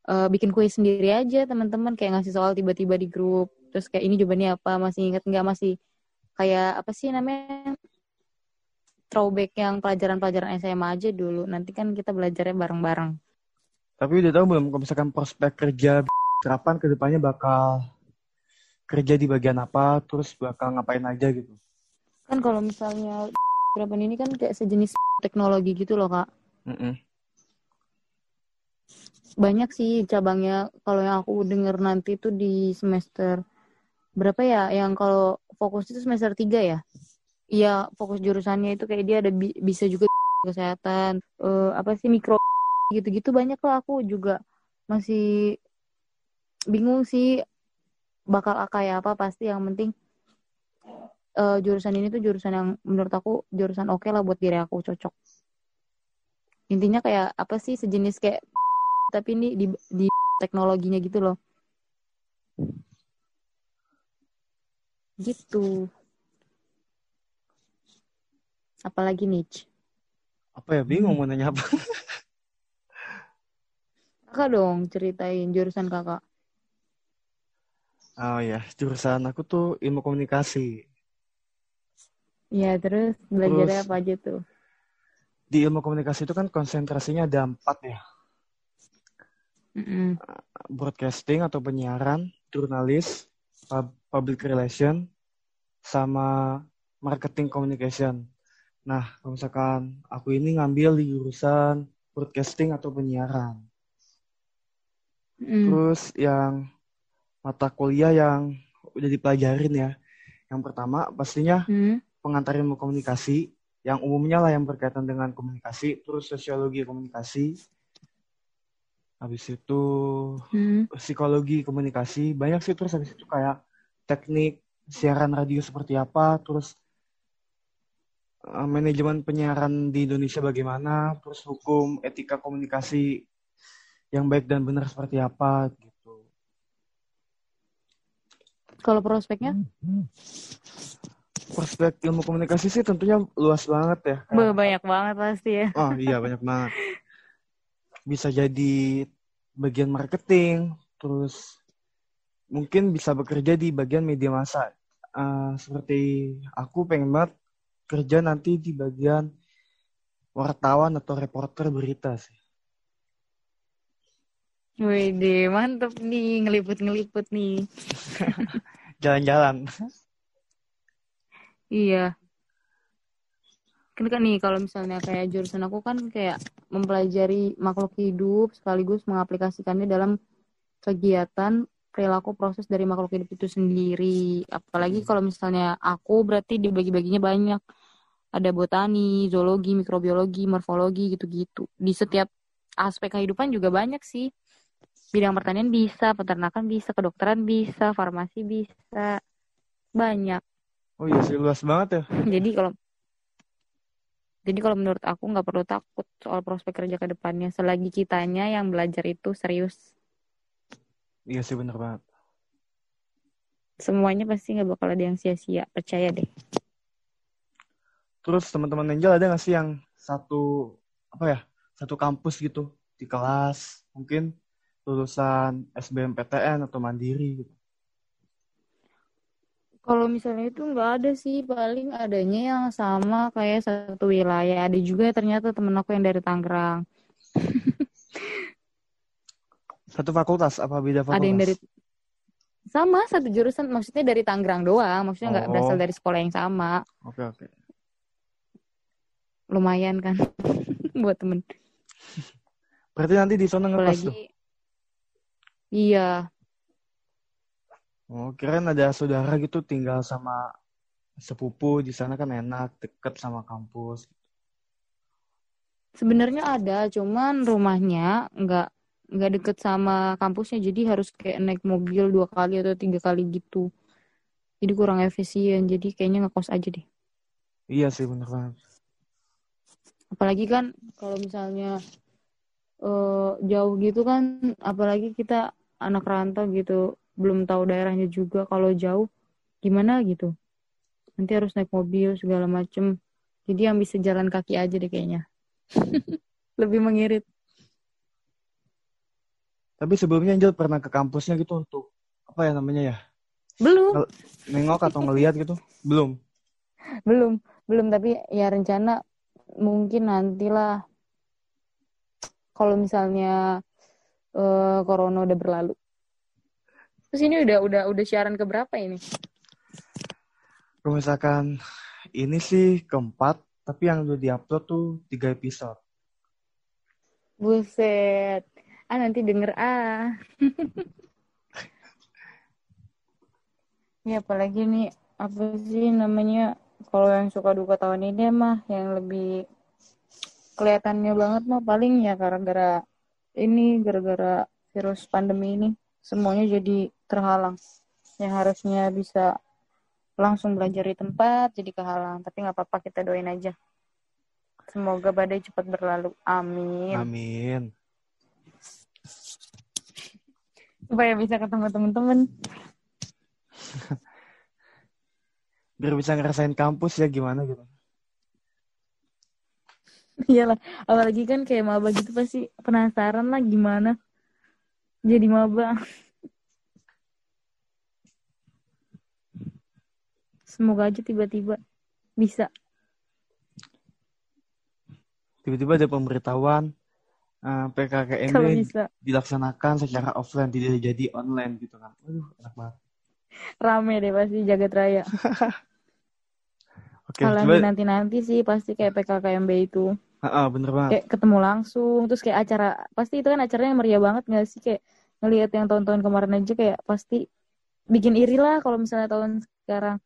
eh, 0.07 0.27
bikin 0.31 0.49
kuis 0.55 0.77
sendiri 0.79 1.11
aja 1.13 1.45
teman-teman 1.45 1.93
kayak 1.93 2.21
ngasih 2.21 2.33
soal 2.33 2.57
tiba-tiba 2.57 2.97
di 2.97 3.05
grup 3.05 3.53
terus 3.69 3.87
kayak 3.87 4.03
ini 4.07 4.15
jawabannya 4.19 4.49
apa 4.57 4.71
masih 4.81 5.01
inget 5.13 5.23
nggak 5.23 5.45
masih 5.45 5.73
kayak 6.35 6.81
apa 6.81 6.91
sih 6.95 7.13
namanya 7.13 7.75
throwback 9.11 9.51
yang 9.59 9.83
pelajaran-pelajaran 9.83 10.55
SMA 10.55 10.87
aja 10.95 11.09
dulu. 11.11 11.43
Nanti 11.43 11.75
kan 11.75 11.91
kita 11.91 12.15
belajarnya 12.15 12.55
bareng-bareng. 12.55 13.11
Tapi 13.99 14.13
udah 14.23 14.31
tahu 14.31 14.45
belum 14.47 14.63
kalau 14.71 14.81
misalkan 14.81 15.11
prospek 15.11 15.51
kerja 15.53 16.01
terapan 16.41 16.79
ke 16.79 16.87
depannya 16.89 17.19
bakal 17.21 17.85
kerja 18.87 19.19
di 19.19 19.27
bagian 19.29 19.59
apa, 19.61 19.99
terus 20.07 20.33
bakal 20.39 20.73
ngapain 20.73 21.03
aja 21.05 21.29
gitu. 21.29 21.53
Kan 22.25 22.39
kalau 22.39 22.63
misalnya 22.63 23.29
berapa 23.77 23.93
ini 23.99 24.15
kan 24.17 24.31
kayak 24.31 24.55
sejenis 24.57 24.95
teknologi 25.21 25.75
gitu 25.75 25.99
loh, 25.99 26.09
Kak. 26.09 26.27
Mm-mm. 26.65 26.97
Banyak 29.39 29.69
sih 29.71 30.03
cabangnya. 30.05 30.69
Kalau 30.85 31.01
yang 31.01 31.17
aku 31.23 31.43
denger 31.47 31.75
nanti 31.79 32.19
tuh 32.19 32.33
di 32.35 32.75
semester 32.75 33.41
berapa 34.13 34.41
ya? 34.43 34.63
Yang 34.75 34.91
kalau 34.99 35.23
fokus 35.55 35.87
itu 35.91 35.99
semester 36.03 36.31
3 36.35 36.59
ya? 36.61 36.79
Iya, 37.51 37.91
fokus 37.99 38.19
jurusannya 38.23 38.79
itu 38.79 38.87
kayak 38.87 39.03
dia 39.07 39.17
ada 39.19 39.31
bi- 39.31 39.57
bisa 39.59 39.83
juga 39.91 40.07
kesehatan, 40.47 41.19
eh, 41.19 41.71
apa 41.75 41.91
sih 41.99 42.07
mikro 42.07 42.39
gitu-gitu 42.95 43.29
banyak 43.35 43.59
lah. 43.59 43.83
Aku 43.83 44.03
juga 44.03 44.39
masih 44.87 45.59
bingung 46.67 47.03
sih 47.07 47.43
bakal 48.27 48.55
kayak 48.71 49.03
apa 49.03 49.11
pasti. 49.19 49.47
Yang 49.51 49.61
penting 49.73 49.89
uh, 51.37 51.57
jurusan 51.63 51.93
ini 51.95 52.07
tuh 52.11 52.21
jurusan 52.23 52.51
yang 52.51 52.67
menurut 52.83 53.13
aku 53.13 53.43
jurusan 53.51 53.87
oke 53.91 54.07
okay 54.07 54.11
lah 54.11 54.23
buat 54.25 54.39
diri 54.39 54.59
aku 54.59 54.83
cocok. 54.83 55.13
Intinya 56.71 57.03
kayak 57.03 57.35
apa 57.35 57.55
sih 57.59 57.75
sejenis 57.75 58.15
kayak 58.23 58.39
tapi 59.11 59.35
ini 59.35 59.47
di 59.59 59.65
di 59.91 60.07
teknologinya 60.39 60.97
gitu 61.03 61.19
loh. 61.19 61.35
Gitu. 65.19 65.91
Apalagi 68.81 69.29
niche 69.29 69.69
apa 70.51 70.77
ya? 70.77 70.83
Bingung 70.83 71.15
mau 71.15 71.25
nanya 71.27 71.51
apa. 71.51 71.63
Kakak 74.31 74.47
dong 74.55 74.87
ceritain 74.87 75.51
jurusan 75.51 75.91
kakak. 75.91 76.23
Oh 78.15 78.39
ya 78.39 78.63
jurusan 78.79 79.27
aku 79.27 79.43
tuh 79.43 79.65
ilmu 79.83 79.99
komunikasi. 79.99 80.87
Iya 82.51 82.79
terus 82.79 83.15
belajarnya 83.27 83.83
apa 83.83 83.93
aja 83.99 84.15
tuh? 84.15 84.39
di 85.51 85.67
ilmu 85.67 85.83
komunikasi 85.83 86.23
itu 86.23 86.31
kan 86.31 86.47
konsentrasinya 86.47 87.27
ada 87.27 87.43
empat 87.43 87.77
ya. 87.83 87.99
Mm-mm. 89.71 90.19
Broadcasting 90.67 91.43
atau 91.43 91.63
penyiaran, 91.63 92.27
jurnalis, 92.51 93.27
public 94.11 94.43
relation, 94.43 95.07
sama 95.79 96.59
marketing 97.01 97.47
communication. 97.47 98.27
Nah, 98.85 99.15
kalau 99.21 99.37
misalkan 99.37 100.01
aku 100.09 100.35
ini 100.35 100.57
ngambil 100.57 100.97
di 100.99 101.13
jurusan 101.13 101.87
broadcasting 102.11 102.75
atau 102.75 102.91
penyiaran. 102.91 103.61
Mm. 105.41 105.65
Terus 105.69 106.01
yang 106.19 106.69
mata 107.41 107.71
kuliah 107.73 108.13
yang 108.13 108.53
udah 108.93 109.09
dipelajarin 109.09 109.73
ya. 109.73 109.91
Yang 110.51 110.61
pertama 110.69 111.09
pastinya 111.15 111.65
mm. 111.65 112.21
pengantar 112.21 112.59
ilmu 112.59 112.77
komunikasi 112.77 113.49
yang 113.81 113.97
umumnya 114.05 114.37
lah 114.37 114.53
yang 114.53 114.61
berkaitan 114.61 115.09
dengan 115.09 115.33
komunikasi, 115.33 116.05
terus 116.05 116.29
sosiologi 116.29 116.85
komunikasi, 116.85 117.57
habis 119.21 119.45
itu 119.53 119.81
hmm. 120.49 120.89
psikologi 120.97 121.61
komunikasi, 121.61 122.33
banyak 122.33 122.57
sih 122.65 122.73
terus 122.73 122.97
habis 122.97 123.13
itu 123.13 123.21
kayak 123.29 123.61
teknik 124.09 124.65
siaran 124.89 125.37
radio 125.37 125.61
seperti 125.61 125.93
apa, 125.93 126.41
terus 126.41 126.73
uh, 128.49 128.65
manajemen 128.65 129.21
penyiaran 129.21 129.93
di 129.93 130.09
Indonesia 130.09 130.41
bagaimana, 130.41 131.21
terus 131.21 131.45
hukum 131.45 132.01
etika 132.01 132.41
komunikasi 132.41 133.21
yang 134.09 134.25
baik 134.25 134.49
dan 134.49 134.65
benar 134.65 134.89
seperti 134.89 135.21
apa 135.21 135.69
gitu. 135.77 136.25
Kalau 138.81 139.05
prospeknya? 139.05 139.53
Hmm 139.85 140.09
prospek 141.51 141.99
ilmu 142.07 142.23
komunikasi 142.23 142.71
sih 142.71 142.81
tentunya 142.81 143.19
luas 143.35 143.67
banget 143.67 143.99
ya. 144.07 144.17
banyak 144.31 144.81
banget 144.81 145.15
pasti 145.19 145.51
ya. 145.51 145.67
Oh 145.75 145.91
iya 145.99 146.17
banyak 146.23 146.41
banget. 146.41 146.71
Bisa 148.01 148.33
jadi 148.33 149.05
bagian 149.53 149.91
marketing, 149.91 150.73
terus 150.97 151.61
mungkin 152.51 152.91
bisa 152.91 153.15
bekerja 153.15 153.55
di 153.55 153.71
bagian 153.71 154.03
media 154.03 154.31
massa. 154.33 154.73
Uh, 155.11 155.55
seperti 155.59 156.33
aku 156.55 156.87
pengen 156.87 157.11
banget 157.11 157.35
kerja 157.87 158.23
nanti 158.23 158.55
di 158.55 158.71
bagian 158.71 159.27
wartawan 160.31 160.95
atau 160.95 161.19
reporter 161.19 161.67
berita 161.67 162.15
sih. 162.15 162.37
Wih, 164.81 165.13
mantep 165.51 165.93
nih 165.99 166.47
ngeliput-ngeliput 166.47 167.27
nih. 167.29 167.67
Jalan-jalan. 169.03 169.67
Iya. 171.69 172.20
Kan 174.01 174.09
kan 174.09 174.25
nih 174.25 174.41
kalau 174.41 174.57
misalnya 174.57 174.97
kayak 174.97 175.29
jurusan 175.29 175.61
aku 175.61 175.85
kan 175.85 175.93
kayak 176.09 176.41
mempelajari 176.73 177.53
makhluk 177.61 177.93
hidup 178.01 178.49
sekaligus 178.49 179.05
mengaplikasikannya 179.05 179.85
dalam 179.85 180.17
kegiatan 180.81 181.69
perilaku 181.93 182.33
proses 182.33 182.65
dari 182.65 182.81
makhluk 182.89 183.13
hidup 183.13 183.29
itu 183.29 183.45
sendiri. 183.45 184.41
Apalagi 184.49 185.05
hmm. 185.05 185.05
kalau 185.05 185.21
misalnya 185.21 185.77
aku 185.77 186.25
berarti 186.25 186.57
dibagi-baginya 186.57 187.21
banyak. 187.21 187.61
Ada 188.33 188.49
botani, 188.49 189.29
zoologi, 189.29 189.77
mikrobiologi, 189.77 190.49
morfologi 190.49 191.13
gitu-gitu. 191.13 191.69
Di 191.77 191.93
setiap 191.93 192.25
aspek 192.81 193.21
kehidupan 193.21 193.53
juga 193.53 193.69
banyak 193.69 194.01
sih. 194.01 194.33
Bidang 195.13 195.37
pertanian 195.37 195.69
bisa, 195.69 196.17
peternakan 196.17 196.65
bisa, 196.65 196.89
kedokteran 196.97 197.45
bisa, 197.45 197.93
farmasi 197.93 198.41
bisa. 198.41 199.21
Banyak. 199.93 200.41
Oh 200.97 201.05
iya 201.05 201.21
sih 201.21 201.37
luas 201.37 201.61
banget 201.61 202.01
ya. 202.01 202.03
Jadi 202.41 202.49
kalau 202.57 202.73
jadi 204.41 204.57
kalau 204.57 204.73
menurut 204.73 205.03
aku 205.05 205.29
nggak 205.29 205.45
perlu 205.45 205.61
takut 205.61 206.07
soal 206.17 206.41
prospek 206.41 206.73
kerja 206.73 206.97
ke 206.97 207.13
depannya 207.13 207.53
selagi 207.53 207.93
kitanya 207.93 208.49
yang 208.49 208.73
belajar 208.73 209.05
itu 209.05 209.37
serius. 209.37 209.93
Iya 211.29 211.45
sih 211.45 211.53
bener 211.53 211.77
banget. 211.77 212.01
Semuanya 213.77 214.25
pasti 214.25 214.57
nggak 214.57 214.69
bakal 214.77 214.93
ada 214.93 215.03
yang 215.05 215.17
sia-sia, 215.17 215.69
percaya 215.69 216.09
deh. 216.09 216.25
Terus 218.21 218.49
teman-teman 218.49 218.93
Angel 218.93 219.13
ada 219.13 219.25
nggak 219.29 219.41
sih 219.41 219.53
yang 219.53 219.77
satu 219.93 220.73
apa 221.13 221.25
ya 221.25 221.39
satu 221.77 221.93
kampus 221.97 222.41
gitu 222.41 222.73
di 222.97 223.05
kelas 223.09 223.85
mungkin 223.93 224.33
lulusan 224.85 225.69
SBMPTN 225.77 226.65
atau 226.65 226.81
mandiri 226.81 227.45
gitu? 227.45 227.53
Kalau 229.81 230.05
misalnya 230.05 230.53
itu 230.53 230.61
nggak 230.61 230.89
ada 231.01 231.11
sih, 231.17 231.41
paling 231.41 231.89
adanya 231.89 232.41
yang 232.53 232.65
sama 232.69 233.33
kayak 233.33 233.65
satu 233.65 234.13
wilayah. 234.13 234.69
Ada 234.69 234.77
juga 234.77 235.09
ternyata 235.09 235.49
temen 235.49 235.73
aku 235.73 235.97
yang 235.97 236.05
dari 236.05 236.21
Tangerang. 236.21 236.85
satu 239.93 240.13
fakultas 240.13 240.61
apa 240.61 240.77
beda 240.77 241.01
fakultas? 241.01 241.17
Ada 241.17 241.25
yang 241.25 241.39
dari 241.41 241.53
sama 242.69 243.03
satu 243.09 243.27
jurusan, 243.33 243.67
maksudnya 243.73 244.05
dari 244.05 244.21
Tangerang 244.21 244.61
doang, 244.61 245.09
maksudnya 245.09 245.41
nggak 245.41 245.47
oh. 245.49 245.51
berasal 245.51 245.77
dari 245.81 245.93
sekolah 245.97 246.19
yang 246.21 246.33
sama. 246.33 246.85
Oke 247.01 247.25
okay, 247.25 247.25
oke. 247.25 247.37
Okay. 247.41 247.49
Lumayan 249.49 249.97
kan 249.97 250.15
buat 251.01 251.17
temen. 251.17 251.41
Berarti 252.93 253.13
nanti 253.17 253.35
di 253.35 253.47
sana 253.49 253.65
ngekos 253.65 253.99
tuh? 254.07 254.15
Iya, 255.71 256.29
Oh, 258.11 258.35
keren 258.35 258.67
ada 258.67 258.91
saudara 258.91 259.39
gitu 259.39 259.63
tinggal 259.63 260.03
sama 260.03 260.51
sepupu 261.15 261.79
di 261.79 261.95
sana 261.95 262.19
kan 262.19 262.27
enak, 262.27 262.75
deket 262.83 263.15
sama 263.15 263.39
kampus. 263.47 264.03
Sebenarnya 265.95 266.59
ada, 266.59 266.91
cuman 266.91 267.47
rumahnya 267.47 268.27
nggak 268.35 268.67
nggak 269.15 269.31
deket 269.39 269.57
sama 269.63 270.19
kampusnya, 270.19 270.59
jadi 270.59 270.91
harus 270.91 271.15
kayak 271.15 271.39
naik 271.39 271.63
mobil 271.63 272.11
dua 272.11 272.27
kali 272.27 272.59
atau 272.59 272.75
tiga 272.75 272.99
kali 272.99 273.23
gitu. 273.31 273.71
Jadi 274.59 274.73
kurang 274.75 274.99
efisien, 274.99 275.63
jadi 275.71 275.95
kayaknya 275.95 276.27
ngekos 276.27 276.51
aja 276.51 276.67
deh. 276.67 276.83
Iya 277.71 277.95
sih 277.95 278.03
bener 278.11 278.27
banget. 278.27 278.59
Apalagi 280.11 280.51
kan 280.51 280.75
kalau 280.99 281.15
misalnya 281.15 281.79
uh, 282.83 283.39
jauh 283.39 283.79
gitu 283.79 284.03
kan, 284.03 284.51
apalagi 284.59 285.15
kita 285.15 285.55
anak 285.79 286.03
rantau 286.03 286.51
gitu, 286.51 286.99
belum 287.15 287.45
tahu 287.45 287.67
daerahnya 287.67 288.07
juga 288.07 288.47
kalau 288.47 288.71
jauh 288.71 289.07
gimana 289.61 290.01
gitu. 290.01 290.33
Nanti 291.15 291.31
harus 291.37 291.53
naik 291.53 291.69
mobil 291.69 292.17
segala 292.17 292.49
macem. 292.49 292.97
Jadi 293.45 293.61
yang 293.67 293.77
bisa 293.77 293.99
jalan 294.01 294.31
kaki 294.31 294.57
aja 294.57 294.75
deh 294.75 294.89
kayaknya. 294.89 295.27
Lebih 296.61 296.79
mengirit. 296.81 297.23
Tapi 299.81 299.93
sebelumnya 299.97 300.37
Angel 300.37 300.53
pernah 300.53 300.77
ke 300.77 300.93
kampusnya 300.93 301.37
gitu 301.41 301.65
untuk 301.65 301.89
apa 302.29 302.45
ya 302.45 302.51
namanya 302.53 302.81
ya? 302.93 302.97
Belum. 303.57 304.05
Nengok 304.49 304.81
atau 304.87 305.01
ngeliat 305.01 305.33
gitu? 305.33 305.57
Belum. 305.81 306.17
Belum. 307.01 307.41
Belum 307.65 307.87
tapi 307.89 308.17
ya 308.29 308.49
rencana 308.53 309.01
mungkin 309.57 310.05
nantilah. 310.05 310.85
Kalau 312.53 312.77
misalnya 312.77 313.57
uh, 314.37 314.79
corona 314.85 315.25
udah 315.25 315.37
berlalu 315.37 315.73
Terus 317.11 317.27
ini 317.27 317.43
udah 317.43 317.59
udah 317.59 317.81
udah 317.91 318.03
siaran 318.07 318.39
ke 318.39 318.47
berapa 318.47 318.71
ini? 318.79 318.95
Kalau 320.79 320.95
misalkan 320.95 321.59
ini 322.15 322.39
sih 322.39 322.87
keempat, 322.87 323.43
tapi 323.67 323.91
yang 323.91 324.07
udah 324.07 324.15
diupload 324.15 324.63
tuh 324.63 325.03
tiga 325.11 325.35
episode. 325.35 325.75
Buset. 327.35 328.47
Ah 328.87 328.95
nanti 328.95 329.19
denger 329.27 329.51
ah. 329.59 330.15
ini 334.07 334.17
apalagi 334.17 334.63
nih 334.65 334.87
apa 335.21 335.53
sih 335.61 335.93
namanya 335.93 336.55
kalau 336.89 337.11
yang 337.11 337.29
suka 337.29 337.53
duka 337.53 337.77
tahun 337.77 338.09
ini 338.09 338.33
mah 338.33 338.65
yang 338.65 338.97
lebih 338.97 339.45
kelihatannya 340.57 341.13
banget 341.13 341.43
mah 341.45 341.61
paling 341.61 342.01
ya 342.01 342.17
gara-gara 342.17 342.81
ini 343.37 343.83
gara-gara 343.85 344.49
virus 344.73 345.05
pandemi 345.05 345.59
ini 345.59 345.69
semuanya 346.01 346.57
jadi 346.57 346.89
terhalang. 347.11 347.59
Yang 348.15 348.31
harusnya 348.31 348.87
bisa 348.87 349.25
langsung 350.15 350.55
belajar 350.55 350.87
di 350.87 350.95
tempat 350.95 351.51
jadi 351.51 351.75
kehalang. 351.75 352.23
Tapi 352.23 352.37
nggak 352.47 352.55
apa-apa 352.55 352.87
kita 352.87 353.03
doain 353.03 353.27
aja. 353.27 353.51
Semoga 354.71 355.11
badai 355.11 355.43
cepat 355.43 355.67
berlalu. 355.67 356.15
Amin. 356.23 356.95
Amin. 356.95 357.63
supaya 360.91 361.15
bisa 361.15 361.39
ketemu 361.39 361.71
teman-teman 361.71 362.27
Biar 365.79 365.95
bisa 365.97 366.13
ngerasain 366.13 366.51
kampus 366.53 366.99
ya 366.99 367.07
gimana 367.07 367.47
gitu. 367.47 367.63
iyalah 370.29 370.59
apalagi 370.85 371.25
kan 371.25 371.47
kayak 371.47 371.65
maba 371.65 371.89
gitu 371.95 372.13
pasti 372.13 372.45
penasaran 372.61 373.25
lah 373.31 373.41
gimana 373.41 373.97
jadi 375.01 375.25
maba 375.25 375.81
semoga 380.53 380.83
aja 380.89 381.01
tiba-tiba 381.09 381.55
bisa 382.21 382.45
Tiba-tiba 385.41 385.73
ada 385.79 385.87
pemberitahuan 385.89 386.63
eh, 387.41 387.67
PKKMB 387.73 388.45
dilaksanakan 389.01 389.73
secara 389.81 390.09
offline 390.13 390.53
tidak 390.53 390.77
jadi 390.77 391.09
online 391.17 391.57
gitu 391.57 391.81
kan. 391.81 391.91
Aduh, 392.05 392.29
enak 392.39 392.53
banget. 392.53 392.75
rame 393.65 393.93
deh 394.03 394.11
pasti 394.17 394.37
jagat 394.49 394.71
raya 394.79 395.03
Oke, 397.09 397.19
kalau 397.23 397.41
coba. 397.43 397.59
nanti 397.65 397.83
nanti 397.83 398.17
sih 398.27 398.39
pasti 398.49 398.71
kayak 398.77 398.93
PKKMB 398.97 399.51
itu 399.67 399.85
Ah, 400.21 400.45
bener 400.53 400.69
banget. 400.69 400.89
kayak 400.91 401.05
ketemu 401.11 401.37
langsung 401.41 401.99
terus 402.07 402.21
kayak 402.25 402.39
acara 402.45 402.67
pasti 402.97 403.15
itu 403.21 403.27
kan 403.33 403.41
acaranya 403.45 403.73
meriah 403.79 404.01
banget 404.01 404.23
nggak 404.29 404.45
sih 404.51 404.59
kayak 404.65 404.81
ngelihat 405.21 405.49
yang 405.57 405.65
tahun-tahun 405.69 406.01
kemarin 406.05 406.31
aja 406.37 406.53
kayak 406.61 406.77
pasti 406.89 407.15
bikin 407.93 408.13
iri 408.21 408.37
lah 408.37 408.61
kalau 408.63 408.77
misalnya 408.81 409.07
tahun 409.09 409.31
sekarang 409.65 409.97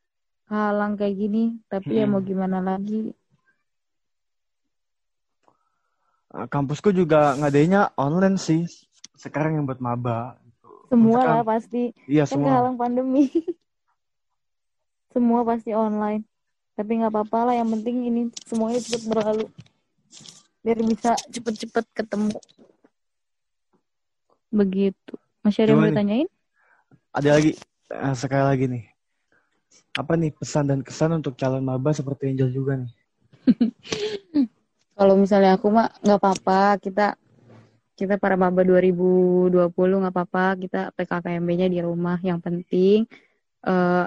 halang 0.45 0.93
kayak 0.93 1.15
gini 1.15 1.43
tapi 1.65 1.91
ya 1.91 2.05
mau 2.05 2.21
gimana 2.21 2.61
lagi 2.61 3.11
Eh, 6.31 6.47
Kampusku 6.47 6.91
juga 6.91 7.31
ngadainnya 7.33 7.95
online 7.95 8.35
sih. 8.35 8.67
Sekarang 9.15 9.55
yang 9.55 9.63
buat 9.63 9.79
maba. 9.79 10.35
gitu. 10.43 10.67
semua 10.85 11.21
lah 11.23 11.43
pasti 11.43 11.95
Iya 12.05 12.27
kan 12.27 12.29
semua. 12.29 12.45
kehalang 12.45 12.75
pandemi 12.75 13.23
semua 15.15 15.41
pasti 15.41 15.71
online 15.71 16.27
tapi 16.73 16.99
nggak 16.99 17.09
apa-apa 17.09 17.39
lah 17.47 17.55
yang 17.55 17.71
penting 17.71 18.05
ini 18.05 18.21
semuanya 18.43 18.83
cepet 18.83 19.01
berlalu 19.07 19.45
biar 20.59 20.77
bisa 20.83 21.15
cepet-cepet 21.31 21.85
ketemu 21.95 22.35
begitu 24.51 25.13
masih 25.39 25.63
ada 25.63 25.71
yang 25.71 25.79
mau 25.79 25.89
ditanyain 25.89 26.27
Ada 27.11 27.29
lagi 27.33 27.51
eh, 27.89 28.13
sekali 28.13 28.43
lagi 28.43 28.65
nih. 28.67 28.83
Apa 29.95 30.13
nih 30.19 30.31
pesan 30.35 30.71
dan 30.71 30.79
kesan 30.83 31.15
untuk 31.15 31.35
calon 31.39 31.63
maba 31.63 31.91
seperti 31.95 32.31
Angel 32.31 32.51
juga 32.51 32.79
nih? 32.79 32.91
Kalau 34.97 35.15
misalnya 35.19 35.59
aku 35.59 35.67
mah 35.71 35.91
nggak 36.03 36.19
apa-apa 36.19 36.79
kita 36.79 37.19
kita 37.95 38.19
para 38.19 38.35
maba 38.35 38.63
2020 38.63 39.51
nggak 40.03 40.15
apa-apa 40.15 40.59
kita 40.59 40.91
PKKMB-nya 40.99 41.67
di 41.71 41.79
rumah 41.79 42.19
yang 42.19 42.43
penting 42.43 43.07
eh, 43.63 44.05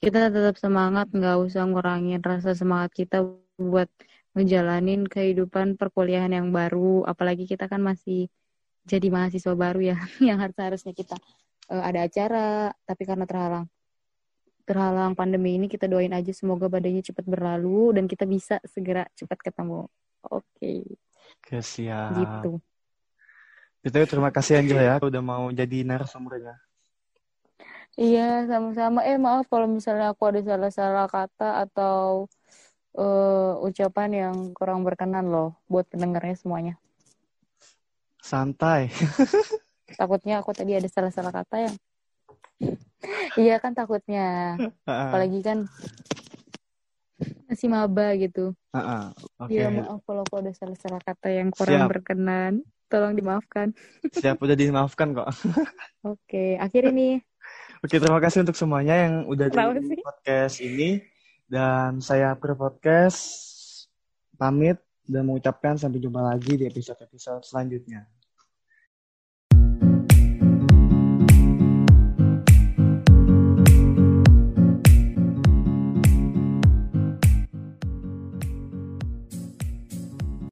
kita 0.00 0.32
tetap 0.32 0.56
semangat 0.56 1.12
nggak 1.12 1.36
usah 1.44 1.68
ngurangin 1.68 2.24
rasa 2.24 2.56
semangat 2.56 2.90
kita 2.96 3.22
buat 3.60 3.86
ngejalanin 4.32 5.04
kehidupan 5.04 5.76
perkuliahan 5.76 6.32
yang 6.32 6.48
baru 6.50 7.04
apalagi 7.04 7.44
kita 7.44 7.68
kan 7.68 7.84
masih 7.84 8.32
jadi 8.88 9.12
mahasiswa 9.12 9.52
baru 9.52 9.92
ya 9.92 9.96
yang 10.28 10.40
harus 10.40 10.56
harusnya 10.56 10.96
kita 10.96 11.16
eh, 11.68 11.82
ada 11.84 12.08
acara 12.08 12.72
tapi 12.88 13.02
karena 13.04 13.28
terhalang 13.28 13.66
terhalang 14.62 15.18
pandemi 15.18 15.58
ini 15.58 15.66
kita 15.66 15.90
doain 15.90 16.14
aja 16.14 16.30
semoga 16.30 16.70
badainya 16.70 17.02
cepat 17.02 17.26
berlalu 17.26 17.98
dan 17.98 18.04
kita 18.06 18.24
bisa 18.26 18.62
segera 18.66 19.06
cepat 19.18 19.38
ketemu 19.50 19.90
Oke, 20.30 20.86
Oke, 21.42 21.58
siap. 21.58 22.14
gitu. 22.14 22.62
Gitu, 23.82 23.98
terima 24.06 24.30
kasih 24.30 24.62
Angel 24.62 24.78
ya 24.78 25.02
udah 25.02 25.22
mau 25.22 25.50
jadi 25.50 25.82
narasumbernya. 25.82 26.54
Iya, 27.98 28.46
sama-sama. 28.46 29.02
Eh, 29.02 29.18
maaf 29.18 29.50
kalau 29.50 29.66
misalnya 29.66 30.14
aku 30.14 30.30
ada 30.30 30.40
salah-salah 30.40 31.10
kata 31.10 31.66
atau 31.66 32.30
eh, 32.94 33.52
ucapan 33.66 34.10
yang 34.14 34.36
kurang 34.54 34.86
berkenan 34.86 35.28
loh 35.28 35.58
buat 35.66 35.90
pendengarnya 35.90 36.38
semuanya. 36.38 36.74
Santai. 38.22 38.94
Takutnya 39.98 40.38
aku 40.40 40.54
tadi 40.54 40.78
ada 40.78 40.86
salah-salah 40.86 41.34
kata 41.34 41.68
yang 41.68 41.74
Iya 43.34 43.58
kan 43.58 43.72
takutnya. 43.72 44.56
Apalagi 44.84 45.40
kan 45.40 45.66
masih 47.46 47.68
maba 47.68 48.16
gitu. 48.16 48.56
ah. 48.72 49.12
Oke, 49.38 49.54
Iya, 49.54 49.68
maaf 49.70 50.00
kalau 50.02 50.22
aku 50.24 50.40
ada 50.40 50.50
salah-salah 50.50 50.98
kata 50.98 51.28
yang 51.30 51.48
kurang 51.50 51.86
Siap. 51.86 51.90
berkenan. 51.90 52.52
Tolong 52.88 53.16
dimaafkan. 53.16 53.72
siap 54.12 54.36
udah 54.36 54.52
dimaafkan 54.52 55.16
kok. 55.16 55.28
Oke, 56.12 56.60
akhir 56.60 56.92
ini. 56.92 57.24
Oke, 57.80 57.96
terima 57.96 58.20
kasih 58.20 58.44
untuk 58.44 58.54
semuanya 58.54 58.94
yang 59.00 59.24
udah 59.24 59.48
Kenapa 59.48 59.80
di 59.80 59.88
sih? 59.88 60.00
podcast 60.04 60.56
ini. 60.60 60.90
Dan 61.48 62.00
saya 62.00 62.36
per 62.36 62.52
podcast 62.52 63.20
pamit 64.36 64.76
dan 65.04 65.24
mengucapkan 65.24 65.76
sampai 65.76 65.98
jumpa 65.98 66.20
lagi 66.20 66.56
di 66.56 66.64
episode-episode 66.64 67.44
selanjutnya. 67.44 68.08